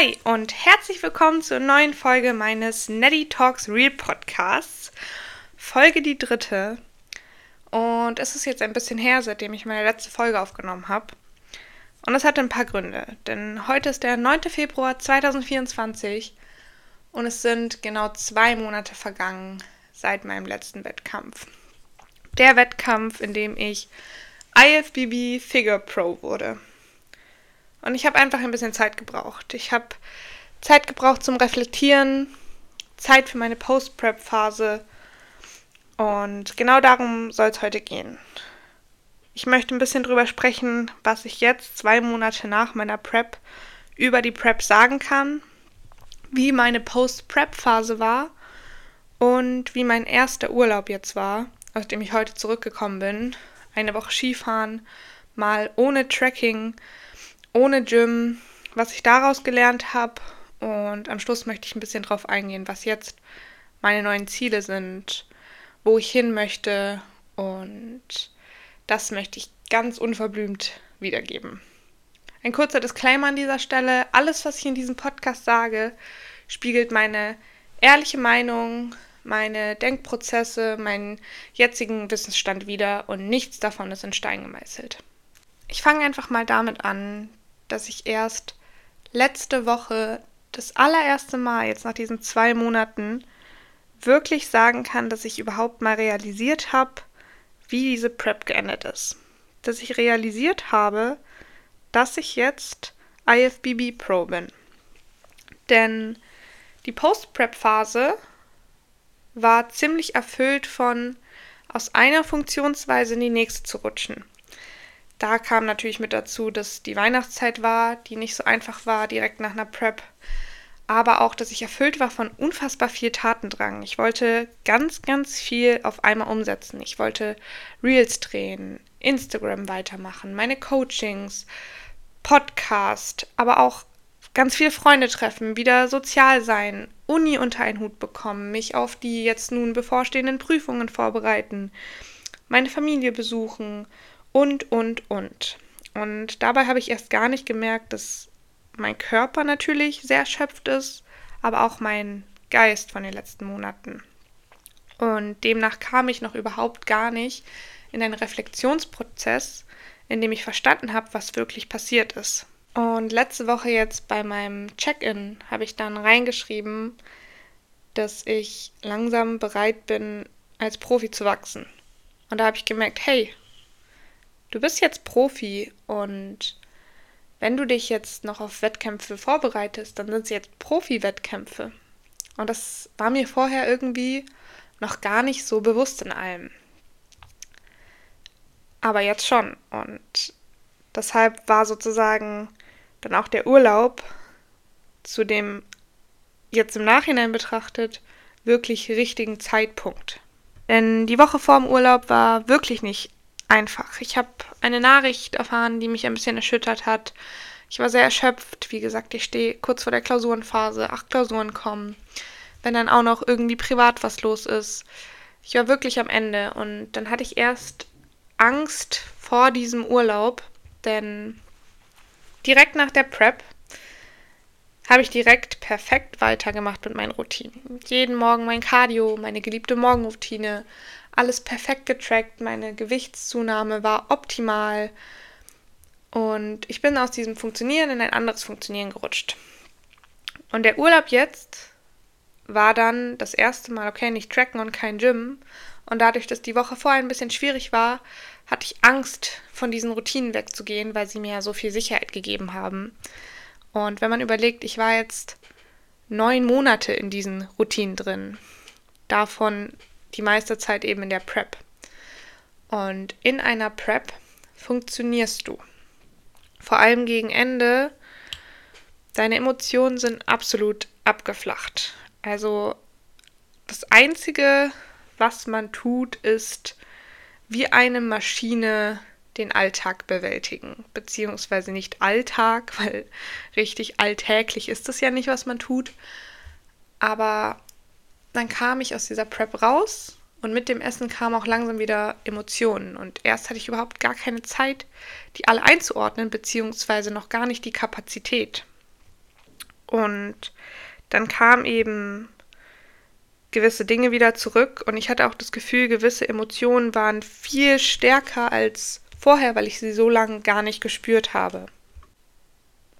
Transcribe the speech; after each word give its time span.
Hi 0.00 0.16
und 0.24 0.54
herzlich 0.54 1.02
willkommen 1.02 1.42
zur 1.42 1.60
neuen 1.60 1.92
Folge 1.92 2.32
meines 2.32 2.88
Netty 2.88 3.28
Talks 3.28 3.68
Real 3.68 3.90
Podcasts. 3.90 4.92
Folge 5.58 6.00
die 6.00 6.16
dritte. 6.16 6.78
Und 7.70 8.18
es 8.18 8.34
ist 8.34 8.46
jetzt 8.46 8.62
ein 8.62 8.72
bisschen 8.72 8.96
her, 8.96 9.20
seitdem 9.20 9.52
ich 9.52 9.66
meine 9.66 9.84
letzte 9.84 10.10
Folge 10.10 10.40
aufgenommen 10.40 10.88
habe. 10.88 11.08
Und 12.06 12.14
das 12.14 12.24
hat 12.24 12.38
ein 12.38 12.48
paar 12.48 12.64
Gründe. 12.64 13.14
Denn 13.26 13.68
heute 13.68 13.90
ist 13.90 14.02
der 14.02 14.16
9. 14.16 14.44
Februar 14.44 14.98
2024 14.98 16.34
und 17.12 17.26
es 17.26 17.42
sind 17.42 17.82
genau 17.82 18.08
zwei 18.10 18.56
Monate 18.56 18.94
vergangen 18.94 19.62
seit 19.92 20.24
meinem 20.24 20.46
letzten 20.46 20.82
Wettkampf. 20.82 21.46
Der 22.38 22.56
Wettkampf, 22.56 23.20
in 23.20 23.34
dem 23.34 23.54
ich 23.58 23.90
IFBB 24.56 25.42
Figure 25.42 25.78
Pro 25.78 26.16
wurde. 26.22 26.58
Und 27.82 27.94
ich 27.94 28.06
habe 28.06 28.18
einfach 28.18 28.40
ein 28.40 28.50
bisschen 28.50 28.72
Zeit 28.72 28.96
gebraucht. 28.96 29.54
Ich 29.54 29.72
habe 29.72 29.86
Zeit 30.60 30.86
gebraucht 30.86 31.22
zum 31.22 31.36
Reflektieren, 31.36 32.28
Zeit 32.96 33.28
für 33.28 33.38
meine 33.38 33.56
Post-Prep-Phase. 33.56 34.84
Und 35.96 36.56
genau 36.56 36.80
darum 36.80 37.32
soll 37.32 37.48
es 37.48 37.62
heute 37.62 37.80
gehen. 37.80 38.18
Ich 39.32 39.46
möchte 39.46 39.74
ein 39.74 39.78
bisschen 39.78 40.02
drüber 40.02 40.26
sprechen, 40.26 40.90
was 41.04 41.24
ich 41.24 41.40
jetzt, 41.40 41.78
zwei 41.78 42.00
Monate 42.00 42.48
nach 42.48 42.74
meiner 42.74 42.98
Prep, 42.98 43.38
über 43.96 44.22
die 44.22 44.32
Prep 44.32 44.62
sagen 44.62 44.98
kann, 44.98 45.42
wie 46.30 46.52
meine 46.52 46.80
Post-Prep-Phase 46.80 47.98
war 47.98 48.30
und 49.18 49.74
wie 49.74 49.84
mein 49.84 50.04
erster 50.04 50.50
Urlaub 50.50 50.88
jetzt 50.88 51.16
war, 51.16 51.46
aus 51.74 51.86
dem 51.86 52.00
ich 52.00 52.12
heute 52.12 52.34
zurückgekommen 52.34 52.98
bin. 52.98 53.36
Eine 53.74 53.94
Woche 53.94 54.10
Skifahren, 54.10 54.86
mal 55.36 55.70
ohne 55.76 56.08
Tracking, 56.08 56.74
ohne 57.52 57.82
Gym, 57.84 58.40
was 58.74 58.92
ich 58.92 59.02
daraus 59.02 59.42
gelernt 59.42 59.94
habe. 59.94 60.20
Und 60.60 61.08
am 61.08 61.18
Schluss 61.18 61.46
möchte 61.46 61.66
ich 61.66 61.74
ein 61.74 61.80
bisschen 61.80 62.02
drauf 62.02 62.28
eingehen, 62.28 62.68
was 62.68 62.84
jetzt 62.84 63.16
meine 63.80 64.02
neuen 64.02 64.26
Ziele 64.26 64.62
sind, 64.62 65.26
wo 65.84 65.98
ich 65.98 66.10
hin 66.10 66.32
möchte. 66.32 67.00
Und 67.36 68.30
das 68.86 69.10
möchte 69.10 69.38
ich 69.38 69.50
ganz 69.70 69.98
unverblümt 69.98 70.72
wiedergeben. 71.00 71.60
Ein 72.42 72.52
kurzer 72.52 72.80
Disclaimer 72.80 73.28
an 73.28 73.36
dieser 73.36 73.58
Stelle. 73.58 74.06
Alles, 74.12 74.44
was 74.44 74.58
ich 74.58 74.66
in 74.66 74.74
diesem 74.74 74.96
Podcast 74.96 75.44
sage, 75.44 75.92
spiegelt 76.48 76.90
meine 76.90 77.36
ehrliche 77.80 78.18
Meinung, 78.18 78.94
meine 79.24 79.76
Denkprozesse, 79.76 80.76
meinen 80.78 81.20
jetzigen 81.52 82.10
Wissensstand 82.10 82.66
wider 82.66 83.08
und 83.08 83.28
nichts 83.28 83.60
davon 83.60 83.90
ist 83.92 84.04
in 84.04 84.12
Stein 84.12 84.42
gemeißelt. 84.42 84.98
Ich 85.68 85.82
fange 85.82 86.04
einfach 86.04 86.30
mal 86.30 86.46
damit 86.46 86.84
an, 86.84 87.28
dass 87.72 87.88
ich 87.88 88.06
erst 88.06 88.54
letzte 89.12 89.66
Woche 89.66 90.22
das 90.52 90.76
allererste 90.76 91.36
Mal, 91.36 91.66
jetzt 91.66 91.84
nach 91.84 91.92
diesen 91.92 92.20
zwei 92.22 92.54
Monaten, 92.54 93.24
wirklich 94.00 94.48
sagen 94.48 94.82
kann, 94.82 95.08
dass 95.08 95.24
ich 95.24 95.38
überhaupt 95.38 95.82
mal 95.82 95.94
realisiert 95.94 96.72
habe, 96.72 97.02
wie 97.68 97.90
diese 97.90 98.10
Prep 98.10 98.46
geendet 98.46 98.84
ist. 98.84 99.16
Dass 99.62 99.80
ich 99.80 99.96
realisiert 99.96 100.72
habe, 100.72 101.18
dass 101.92 102.16
ich 102.16 102.36
jetzt 102.36 102.94
IFBB 103.28 103.96
Pro 103.96 104.26
bin. 104.26 104.48
Denn 105.68 106.18
die 106.86 106.92
Post-Prep-Phase 106.92 108.16
war 109.34 109.68
ziemlich 109.68 110.14
erfüllt 110.14 110.66
von 110.66 111.16
aus 111.68 111.94
einer 111.94 112.24
Funktionsweise 112.24 113.14
in 113.14 113.20
die 113.20 113.30
nächste 113.30 113.62
zu 113.62 113.78
rutschen. 113.78 114.24
Da 115.20 115.38
kam 115.38 115.66
natürlich 115.66 116.00
mit 116.00 116.14
dazu, 116.14 116.50
dass 116.50 116.82
die 116.82 116.96
Weihnachtszeit 116.96 117.60
war, 117.60 117.96
die 117.96 118.16
nicht 118.16 118.34
so 118.34 118.44
einfach 118.44 118.86
war, 118.86 119.06
direkt 119.06 119.38
nach 119.38 119.50
einer 119.50 119.66
Prep. 119.66 120.02
Aber 120.86 121.20
auch, 121.20 121.34
dass 121.34 121.52
ich 121.52 121.60
erfüllt 121.60 122.00
war 122.00 122.10
von 122.10 122.30
unfassbar 122.38 122.88
viel 122.88 123.12
Tatendrang. 123.12 123.82
Ich 123.82 123.98
wollte 123.98 124.48
ganz, 124.64 125.02
ganz 125.02 125.38
viel 125.38 125.80
auf 125.82 126.04
einmal 126.04 126.28
umsetzen. 126.28 126.80
Ich 126.80 126.98
wollte 126.98 127.36
Reels 127.82 128.20
drehen, 128.20 128.80
Instagram 128.98 129.68
weitermachen, 129.68 130.34
meine 130.34 130.56
Coachings, 130.56 131.46
Podcast, 132.22 133.26
aber 133.36 133.60
auch 133.60 133.84
ganz 134.32 134.56
viele 134.56 134.70
Freunde 134.70 135.08
treffen, 135.08 135.54
wieder 135.54 135.88
sozial 135.88 136.42
sein, 136.42 136.88
Uni 137.04 137.36
unter 137.36 137.62
einen 137.62 137.80
Hut 137.80 137.98
bekommen, 137.98 138.52
mich 138.52 138.74
auf 138.74 138.96
die 138.96 139.22
jetzt 139.22 139.52
nun 139.52 139.74
bevorstehenden 139.74 140.38
Prüfungen 140.38 140.88
vorbereiten, 140.88 141.72
meine 142.48 142.70
Familie 142.70 143.12
besuchen 143.12 143.86
und, 144.32 144.70
und, 144.70 145.10
und. 145.10 145.58
Und 145.94 146.42
dabei 146.42 146.66
habe 146.66 146.78
ich 146.78 146.90
erst 146.90 147.10
gar 147.10 147.28
nicht 147.28 147.46
gemerkt, 147.46 147.92
dass 147.92 148.28
mein 148.76 148.96
Körper 148.96 149.44
natürlich 149.44 150.02
sehr 150.02 150.20
erschöpft 150.20 150.68
ist, 150.68 151.02
aber 151.42 151.64
auch 151.64 151.80
mein 151.80 152.24
Geist 152.50 152.92
von 152.92 153.02
den 153.02 153.12
letzten 153.12 153.46
Monaten. 153.46 154.02
Und 154.98 155.42
demnach 155.44 155.80
kam 155.80 156.08
ich 156.08 156.20
noch 156.20 156.34
überhaupt 156.34 156.86
gar 156.86 157.10
nicht 157.10 157.44
in 157.92 158.02
einen 158.02 158.14
Reflexionsprozess, 158.14 159.64
in 160.08 160.20
dem 160.20 160.32
ich 160.32 160.44
verstanden 160.44 160.92
habe, 160.92 161.08
was 161.12 161.36
wirklich 161.36 161.68
passiert 161.68 162.12
ist. 162.12 162.46
Und 162.74 163.10
letzte 163.12 163.46
Woche 163.46 163.70
jetzt 163.70 164.06
bei 164.08 164.22
meinem 164.22 164.76
Check-in 164.76 165.38
habe 165.50 165.64
ich 165.64 165.74
dann 165.74 165.96
reingeschrieben, 165.96 166.96
dass 167.94 168.24
ich 168.26 168.72
langsam 168.82 169.38
bereit 169.38 169.86
bin, 169.86 170.24
als 170.58 170.78
Profi 170.78 171.10
zu 171.10 171.24
wachsen. 171.24 171.66
Und 172.30 172.38
da 172.38 172.46
habe 172.46 172.56
ich 172.56 172.64
gemerkt, 172.64 173.04
hey, 173.04 173.34
du 174.50 174.60
bist 174.60 174.80
jetzt 174.80 175.04
Profi 175.04 175.72
und 175.86 176.58
wenn 177.38 177.56
du 177.56 177.66
dich 177.66 177.88
jetzt 177.88 178.24
noch 178.24 178.40
auf 178.40 178.62
Wettkämpfe 178.62 179.16
vorbereitest, 179.16 179.98
dann 179.98 180.08
sind 180.08 180.24
es 180.24 180.30
jetzt 180.30 180.58
Profi-Wettkämpfe. 180.58 181.72
Und 182.36 182.50
das 182.50 182.90
war 182.98 183.10
mir 183.10 183.26
vorher 183.26 183.68
irgendwie 183.68 184.26
noch 184.78 185.00
gar 185.00 185.22
nicht 185.22 185.46
so 185.46 185.60
bewusst 185.60 186.02
in 186.02 186.12
allem. 186.12 186.50
Aber 188.82 189.00
jetzt 189.00 189.26
schon. 189.26 189.56
Und 189.70 190.34
deshalb 190.94 191.48
war 191.48 191.64
sozusagen 191.64 192.48
dann 193.00 193.14
auch 193.14 193.28
der 193.28 193.46
Urlaub 193.46 194.02
zu 195.02 195.24
dem 195.24 195.62
jetzt 196.50 196.76
im 196.76 196.84
Nachhinein 196.84 197.32
betrachtet 197.32 198.02
wirklich 198.44 198.90
richtigen 198.90 199.40
Zeitpunkt. 199.40 200.20
Denn 200.68 201.06
die 201.06 201.18
Woche 201.18 201.38
vor 201.38 201.58
dem 201.58 201.68
Urlaub 201.68 202.08
war 202.08 202.48
wirklich 202.48 202.82
nicht 202.82 203.10
einfach. 203.50 204.00
Ich 204.00 204.16
habe 204.16 204.28
eine 204.60 204.80
Nachricht 204.80 205.34
erfahren, 205.34 205.80
die 205.80 205.88
mich 205.88 206.06
ein 206.06 206.14
bisschen 206.14 206.36
erschüttert 206.36 206.86
hat. 206.86 207.12
Ich 207.68 207.78
war 207.78 207.90
sehr 207.90 208.02
erschöpft. 208.02 208.70
Wie 208.70 208.80
gesagt, 208.80 209.14
ich 209.14 209.24
stehe 209.24 209.54
kurz 209.54 209.82
vor 209.82 209.90
der 209.90 210.00
Klausurenphase. 210.00 210.90
Acht 210.90 211.10
Klausuren 211.10 211.52
kommen. 211.52 211.96
Wenn 212.62 212.74
dann 212.74 212.88
auch 212.88 213.02
noch 213.02 213.26
irgendwie 213.26 213.56
privat 213.56 214.02
was 214.02 214.22
los 214.22 214.46
ist. 214.46 214.84
Ich 215.42 215.54
war 215.54 215.68
wirklich 215.68 215.98
am 215.98 216.08
Ende. 216.08 216.54
Und 216.54 216.92
dann 216.92 217.10
hatte 217.10 217.22
ich 217.22 217.36
erst 217.36 217.86
Angst 218.38 219.02
vor 219.18 219.50
diesem 219.50 219.84
Urlaub. 219.84 220.42
Denn 220.84 221.40
direkt 222.46 222.74
nach 222.74 222.90
der 222.90 223.04
Prep 223.04 223.42
habe 224.88 225.02
ich 225.02 225.10
direkt 225.10 225.60
perfekt 225.60 226.20
weitergemacht 226.20 226.84
mit 226.84 226.96
meinen 226.96 227.12
Routinen. 227.12 227.78
Jeden 227.86 228.16
Morgen 228.16 228.44
mein 228.44 228.60
Cardio, 228.60 229.16
meine 229.16 229.40
geliebte 229.40 229.76
Morgenroutine, 229.76 230.64
alles 231.20 231.42
perfekt 231.42 231.84
getrackt, 231.84 232.40
meine 232.40 232.74
Gewichtszunahme 232.74 233.82
war 233.82 234.06
optimal 234.08 234.88
und 236.10 236.60
ich 236.70 236.80
bin 236.80 236.96
aus 236.96 237.10
diesem 237.10 237.36
Funktionieren 237.36 237.90
in 237.90 238.00
ein 238.00 238.14
anderes 238.14 238.42
Funktionieren 238.42 238.88
gerutscht. 238.88 239.36
Und 240.50 240.62
der 240.62 240.78
Urlaub 240.78 241.08
jetzt 241.08 241.68
war 242.46 242.72
dann 242.72 243.18
das 243.18 243.34
erste 243.34 243.70
Mal, 243.70 243.86
okay, 243.86 244.10
nicht 244.10 244.32
tracken 244.32 244.60
und 244.60 244.72
kein 244.72 244.96
Gym. 244.96 245.40
Und 245.84 245.98
dadurch, 245.98 246.26
dass 246.26 246.40
die 246.40 246.54
Woche 246.54 246.74
vorher 246.74 247.00
ein 247.00 247.08
bisschen 247.08 247.30
schwierig 247.30 247.70
war, 247.70 248.00
hatte 248.46 248.64
ich 248.64 248.82
Angst, 248.82 249.42
von 249.52 249.70
diesen 249.70 249.92
Routinen 249.92 250.32
wegzugehen, 250.32 250.94
weil 250.94 251.06
sie 251.06 251.20
mir 251.20 251.32
ja 251.32 251.42
so 251.42 251.52
viel 251.52 251.70
Sicherheit 251.70 252.14
gegeben 252.14 252.54
haben. 252.54 252.96
Und 253.72 254.00
wenn 254.00 254.08
man 254.08 254.22
überlegt, 254.22 254.64
ich 254.64 254.78
war 254.78 254.94
jetzt 254.94 255.36
neun 256.08 256.46
Monate 256.46 256.94
in 256.94 257.10
diesen 257.10 257.46
Routinen 257.58 257.94
drin, 257.94 258.38
davon 259.06 259.74
die 260.14 260.22
meiste 260.22 260.58
Zeit 260.58 260.84
eben 260.84 261.02
in 261.02 261.10
der 261.10 261.20
Prep. 261.20 261.56
Und 262.68 263.14
in 263.22 263.40
einer 263.40 263.70
Prep 263.70 264.12
funktionierst 264.54 265.48
du. 265.48 265.58
Vor 266.60 266.78
allem 266.78 267.06
gegen 267.06 267.30
Ende, 267.30 267.90
deine 269.14 269.36
Emotionen 269.36 269.98
sind 269.98 270.28
absolut 270.28 270.88
abgeflacht. 271.04 271.94
Also 272.22 272.76
das 273.66 273.84
Einzige, 273.84 274.70
was 275.18 275.46
man 275.46 275.72
tut, 275.72 276.16
ist 276.16 276.76
wie 277.48 277.66
eine 277.72 278.00
Maschine 278.00 279.00
den 279.36 279.52
Alltag 279.52 280.06
bewältigen. 280.06 280.84
Beziehungsweise 280.92 281.72
nicht 281.72 282.02
Alltag, 282.02 282.72
weil 282.78 283.06
richtig 283.56 284.00
alltäglich 284.00 284.68
ist 284.68 284.88
das 284.88 285.00
ja 285.00 285.10
nicht, 285.10 285.28
was 285.28 285.46
man 285.46 285.58
tut. 285.58 285.92
Aber 286.98 287.60
dann 288.32 288.48
kam 288.48 288.80
ich 288.80 288.94
aus 288.94 289.06
dieser 289.06 289.24
Prep 289.24 289.62
raus 289.62 290.16
und 290.42 290.52
mit 290.52 290.68
dem 290.68 290.80
Essen 290.80 291.08
kamen 291.08 291.34
auch 291.34 291.46
langsam 291.46 291.78
wieder 291.78 292.16
Emotionen. 292.24 292.96
Und 292.96 293.20
erst 293.24 293.50
hatte 293.50 293.58
ich 293.58 293.68
überhaupt 293.68 294.00
gar 294.00 294.14
keine 294.14 294.42
Zeit, 294.42 294.86
die 295.36 295.48
alle 295.48 295.62
einzuordnen, 295.62 296.30
beziehungsweise 296.30 297.10
noch 297.10 297.28
gar 297.28 297.46
nicht 297.46 297.64
die 297.64 297.72
Kapazität. 297.72 298.64
Und 299.86 300.52
dann 301.10 301.28
kam 301.28 301.64
eben 301.64 302.28
gewisse 303.50 303.84
Dinge 303.84 304.12
wieder 304.12 304.34
zurück 304.34 304.84
und 304.86 304.96
ich 304.96 305.10
hatte 305.10 305.26
auch 305.26 305.34
das 305.34 305.50
Gefühl, 305.50 305.88
gewisse 305.88 306.28
Emotionen 306.28 306.94
waren 306.94 307.22
viel 307.22 307.80
stärker 307.80 308.52
als 308.52 309.00
vorher, 309.18 309.56
weil 309.56 309.66
ich 309.66 309.80
sie 309.80 309.92
so 309.92 310.08
lange 310.08 310.40
gar 310.40 310.62
nicht 310.62 310.80
gespürt 310.80 311.34
habe. 311.34 311.66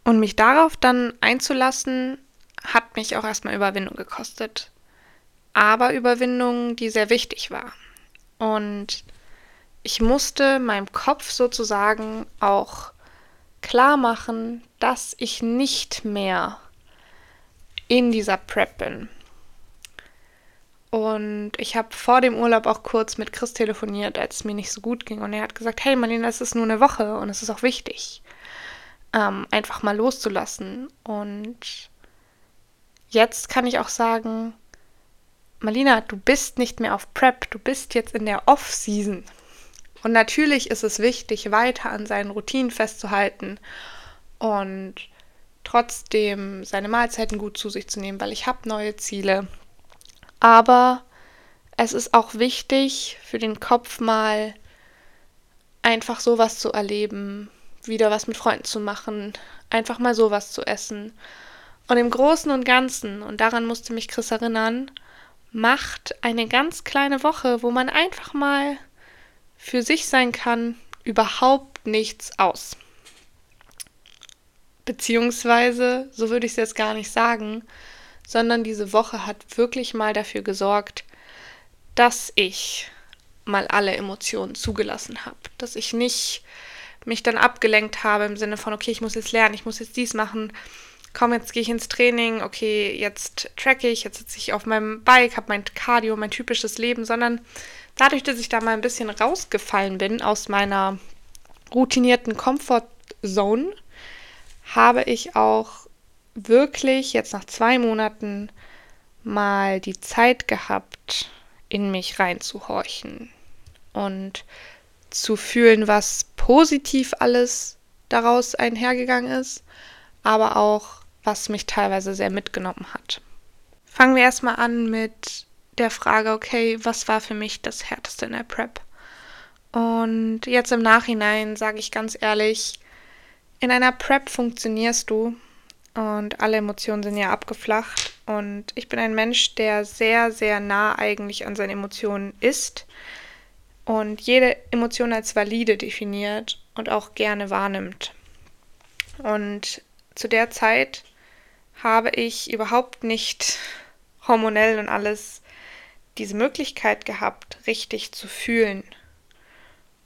Und 0.02 0.18
mich 0.18 0.34
darauf 0.34 0.76
dann 0.76 1.14
einzulassen, 1.20 2.18
hat 2.64 2.96
mich 2.96 3.16
auch 3.16 3.24
erstmal 3.24 3.54
Überwindung 3.54 3.96
gekostet. 3.96 4.69
Aber 5.52 5.92
Überwindung, 5.92 6.76
die 6.76 6.90
sehr 6.90 7.10
wichtig 7.10 7.50
war. 7.50 7.72
Und 8.38 9.04
ich 9.82 10.00
musste 10.00 10.58
meinem 10.58 10.90
Kopf 10.92 11.30
sozusagen 11.30 12.26
auch 12.38 12.92
klar 13.60 13.96
machen, 13.96 14.62
dass 14.78 15.14
ich 15.18 15.42
nicht 15.42 16.04
mehr 16.04 16.58
in 17.88 18.12
dieser 18.12 18.36
Prep 18.36 18.78
bin. 18.78 19.08
Und 20.90 21.52
ich 21.56 21.76
habe 21.76 21.94
vor 21.94 22.20
dem 22.20 22.34
Urlaub 22.34 22.66
auch 22.66 22.82
kurz 22.82 23.16
mit 23.16 23.32
Chris 23.32 23.52
telefoniert, 23.52 24.18
als 24.18 24.36
es 24.36 24.44
mir 24.44 24.54
nicht 24.54 24.72
so 24.72 24.80
gut 24.80 25.06
ging. 25.06 25.22
Und 25.22 25.32
er 25.32 25.42
hat 25.42 25.54
gesagt, 25.54 25.84
hey 25.84 25.94
Marlene, 25.94 26.26
das 26.26 26.40
ist 26.40 26.54
nur 26.54 26.64
eine 26.64 26.80
Woche 26.80 27.16
und 27.16 27.28
es 27.28 27.42
ist 27.42 27.50
auch 27.50 27.62
wichtig, 27.62 28.22
ähm, 29.12 29.46
einfach 29.52 29.84
mal 29.84 29.96
loszulassen. 29.96 30.88
Und 31.04 31.90
jetzt 33.08 33.48
kann 33.48 33.66
ich 33.66 33.78
auch 33.78 33.88
sagen, 33.88 34.52
Marlina, 35.60 36.00
du 36.00 36.16
bist 36.16 36.58
nicht 36.58 36.80
mehr 36.80 36.94
auf 36.94 37.12
Prep, 37.12 37.50
du 37.50 37.58
bist 37.58 37.94
jetzt 37.94 38.14
in 38.14 38.24
der 38.24 38.48
Off-Season. 38.48 39.24
Und 40.02 40.12
natürlich 40.12 40.70
ist 40.70 40.82
es 40.82 40.98
wichtig, 40.98 41.50
weiter 41.50 41.90
an 41.90 42.06
seinen 42.06 42.30
Routinen 42.30 42.70
festzuhalten 42.70 43.60
und 44.38 44.94
trotzdem 45.62 46.64
seine 46.64 46.88
Mahlzeiten 46.88 47.36
gut 47.36 47.58
zu 47.58 47.68
sich 47.68 47.88
zu 47.88 48.00
nehmen, 48.00 48.20
weil 48.20 48.32
ich 48.32 48.46
habe 48.46 48.66
neue 48.66 48.96
Ziele. 48.96 49.46
Aber 50.40 51.04
es 51.76 51.92
ist 51.92 52.14
auch 52.14 52.34
wichtig 52.34 53.18
für 53.22 53.38
den 53.38 53.60
Kopf 53.60 54.00
mal 54.00 54.54
einfach 55.82 56.20
sowas 56.20 56.58
zu 56.58 56.72
erleben, 56.72 57.50
wieder 57.84 58.10
was 58.10 58.26
mit 58.26 58.38
Freunden 58.38 58.64
zu 58.64 58.80
machen, 58.80 59.34
einfach 59.68 59.98
mal 59.98 60.14
sowas 60.14 60.52
zu 60.52 60.62
essen. 60.62 61.12
Und 61.88 61.98
im 61.98 62.08
Großen 62.08 62.50
und 62.50 62.64
Ganzen, 62.64 63.22
und 63.22 63.40
daran 63.42 63.66
musste 63.66 63.92
mich 63.92 64.08
Chris 64.08 64.30
erinnern, 64.30 64.90
macht 65.52 66.14
eine 66.22 66.46
ganz 66.46 66.84
kleine 66.84 67.22
Woche, 67.22 67.62
wo 67.62 67.70
man 67.70 67.88
einfach 67.88 68.34
mal 68.34 68.76
für 69.56 69.82
sich 69.82 70.06
sein 70.06 70.32
kann, 70.32 70.76
überhaupt 71.04 71.86
nichts 71.86 72.38
aus. 72.38 72.76
Beziehungsweise, 74.84 76.08
so 76.12 76.30
würde 76.30 76.46
ich 76.46 76.52
es 76.52 76.56
jetzt 76.56 76.74
gar 76.74 76.94
nicht 76.94 77.10
sagen, 77.10 77.62
sondern 78.26 78.64
diese 78.64 78.92
Woche 78.92 79.26
hat 79.26 79.44
wirklich 79.56 79.92
mal 79.94 80.12
dafür 80.12 80.42
gesorgt, 80.42 81.04
dass 81.94 82.32
ich 82.36 82.90
mal 83.44 83.66
alle 83.66 83.96
Emotionen 83.96 84.54
zugelassen 84.54 85.26
habe, 85.26 85.36
dass 85.58 85.76
ich 85.76 85.92
nicht 85.92 86.42
mich 87.04 87.22
dann 87.22 87.36
abgelenkt 87.36 88.04
habe 88.04 88.24
im 88.24 88.36
Sinne 88.36 88.56
von, 88.56 88.72
okay, 88.72 88.90
ich 88.90 89.00
muss 89.00 89.14
jetzt 89.14 89.32
lernen, 89.32 89.54
ich 89.54 89.64
muss 89.64 89.78
jetzt 89.78 89.96
dies 89.96 90.14
machen, 90.14 90.52
komm, 91.12 91.32
jetzt 91.32 91.52
gehe 91.52 91.62
ich 91.62 91.68
ins 91.68 91.88
Training, 91.88 92.42
okay, 92.42 92.96
jetzt 92.96 93.50
tracke 93.56 93.88
ich, 93.88 94.04
jetzt 94.04 94.18
sitze 94.18 94.38
ich 94.38 94.52
auf 94.52 94.66
meinem 94.66 95.02
Bike, 95.02 95.36
habe 95.36 95.46
mein 95.48 95.64
Cardio, 95.64 96.16
mein 96.16 96.30
typisches 96.30 96.78
Leben, 96.78 97.04
sondern 97.04 97.40
dadurch, 97.96 98.22
dass 98.22 98.38
ich 98.38 98.48
da 98.48 98.60
mal 98.60 98.72
ein 98.72 98.80
bisschen 98.80 99.10
rausgefallen 99.10 99.98
bin 99.98 100.22
aus 100.22 100.48
meiner 100.48 100.98
routinierten 101.74 102.36
Comfort 102.36 102.86
Zone, 103.24 103.72
habe 104.74 105.02
ich 105.02 105.36
auch 105.36 105.86
wirklich 106.34 107.12
jetzt 107.12 107.32
nach 107.32 107.44
zwei 107.44 107.78
Monaten 107.78 108.50
mal 109.24 109.80
die 109.80 109.98
Zeit 110.00 110.48
gehabt, 110.48 111.30
in 111.68 111.90
mich 111.90 112.18
reinzuhorchen 112.18 113.30
und 113.92 114.44
zu 115.10 115.36
fühlen, 115.36 115.88
was 115.88 116.24
positiv 116.36 117.14
alles 117.18 117.76
daraus 118.08 118.54
einhergegangen 118.54 119.30
ist, 119.30 119.64
aber 120.22 120.56
auch 120.56 120.99
was 121.24 121.48
mich 121.48 121.66
teilweise 121.66 122.14
sehr 122.14 122.30
mitgenommen 122.30 122.86
hat. 122.92 123.20
Fangen 123.86 124.14
wir 124.14 124.22
erstmal 124.22 124.56
an 124.56 124.88
mit 124.88 125.46
der 125.78 125.90
Frage, 125.90 126.32
okay, 126.32 126.78
was 126.82 127.08
war 127.08 127.20
für 127.20 127.34
mich 127.34 127.62
das 127.62 127.90
Härteste 127.90 128.26
in 128.26 128.32
der 128.32 128.44
Prep? 128.44 128.80
Und 129.72 130.42
jetzt 130.46 130.72
im 130.72 130.82
Nachhinein 130.82 131.56
sage 131.56 131.78
ich 131.78 131.90
ganz 131.90 132.16
ehrlich, 132.20 132.80
in 133.60 133.70
einer 133.70 133.92
Prep 133.92 134.28
funktionierst 134.28 135.10
du 135.10 135.36
und 135.94 136.40
alle 136.40 136.58
Emotionen 136.58 137.02
sind 137.02 137.16
ja 137.16 137.30
abgeflacht. 137.30 138.12
Und 138.26 138.66
ich 138.74 138.88
bin 138.88 138.98
ein 138.98 139.14
Mensch, 139.14 139.54
der 139.54 139.84
sehr, 139.84 140.32
sehr 140.32 140.60
nah 140.60 140.96
eigentlich 140.98 141.46
an 141.46 141.56
seinen 141.56 141.70
Emotionen 141.70 142.32
ist 142.40 142.86
und 143.84 144.20
jede 144.20 144.56
Emotion 144.70 145.12
als 145.12 145.34
valide 145.34 145.76
definiert 145.76 146.60
und 146.74 146.88
auch 146.88 147.14
gerne 147.14 147.50
wahrnimmt. 147.50 148.14
Und 149.18 149.82
zu 150.14 150.28
der 150.28 150.50
Zeit 150.50 151.04
habe 151.82 152.10
ich 152.10 152.52
überhaupt 152.52 153.04
nicht 153.04 153.58
hormonell 154.26 154.78
und 154.78 154.88
alles 154.88 155.42
diese 156.18 156.36
Möglichkeit 156.36 157.04
gehabt, 157.04 157.58
richtig 157.66 158.12
zu 158.12 158.28
fühlen. 158.28 158.84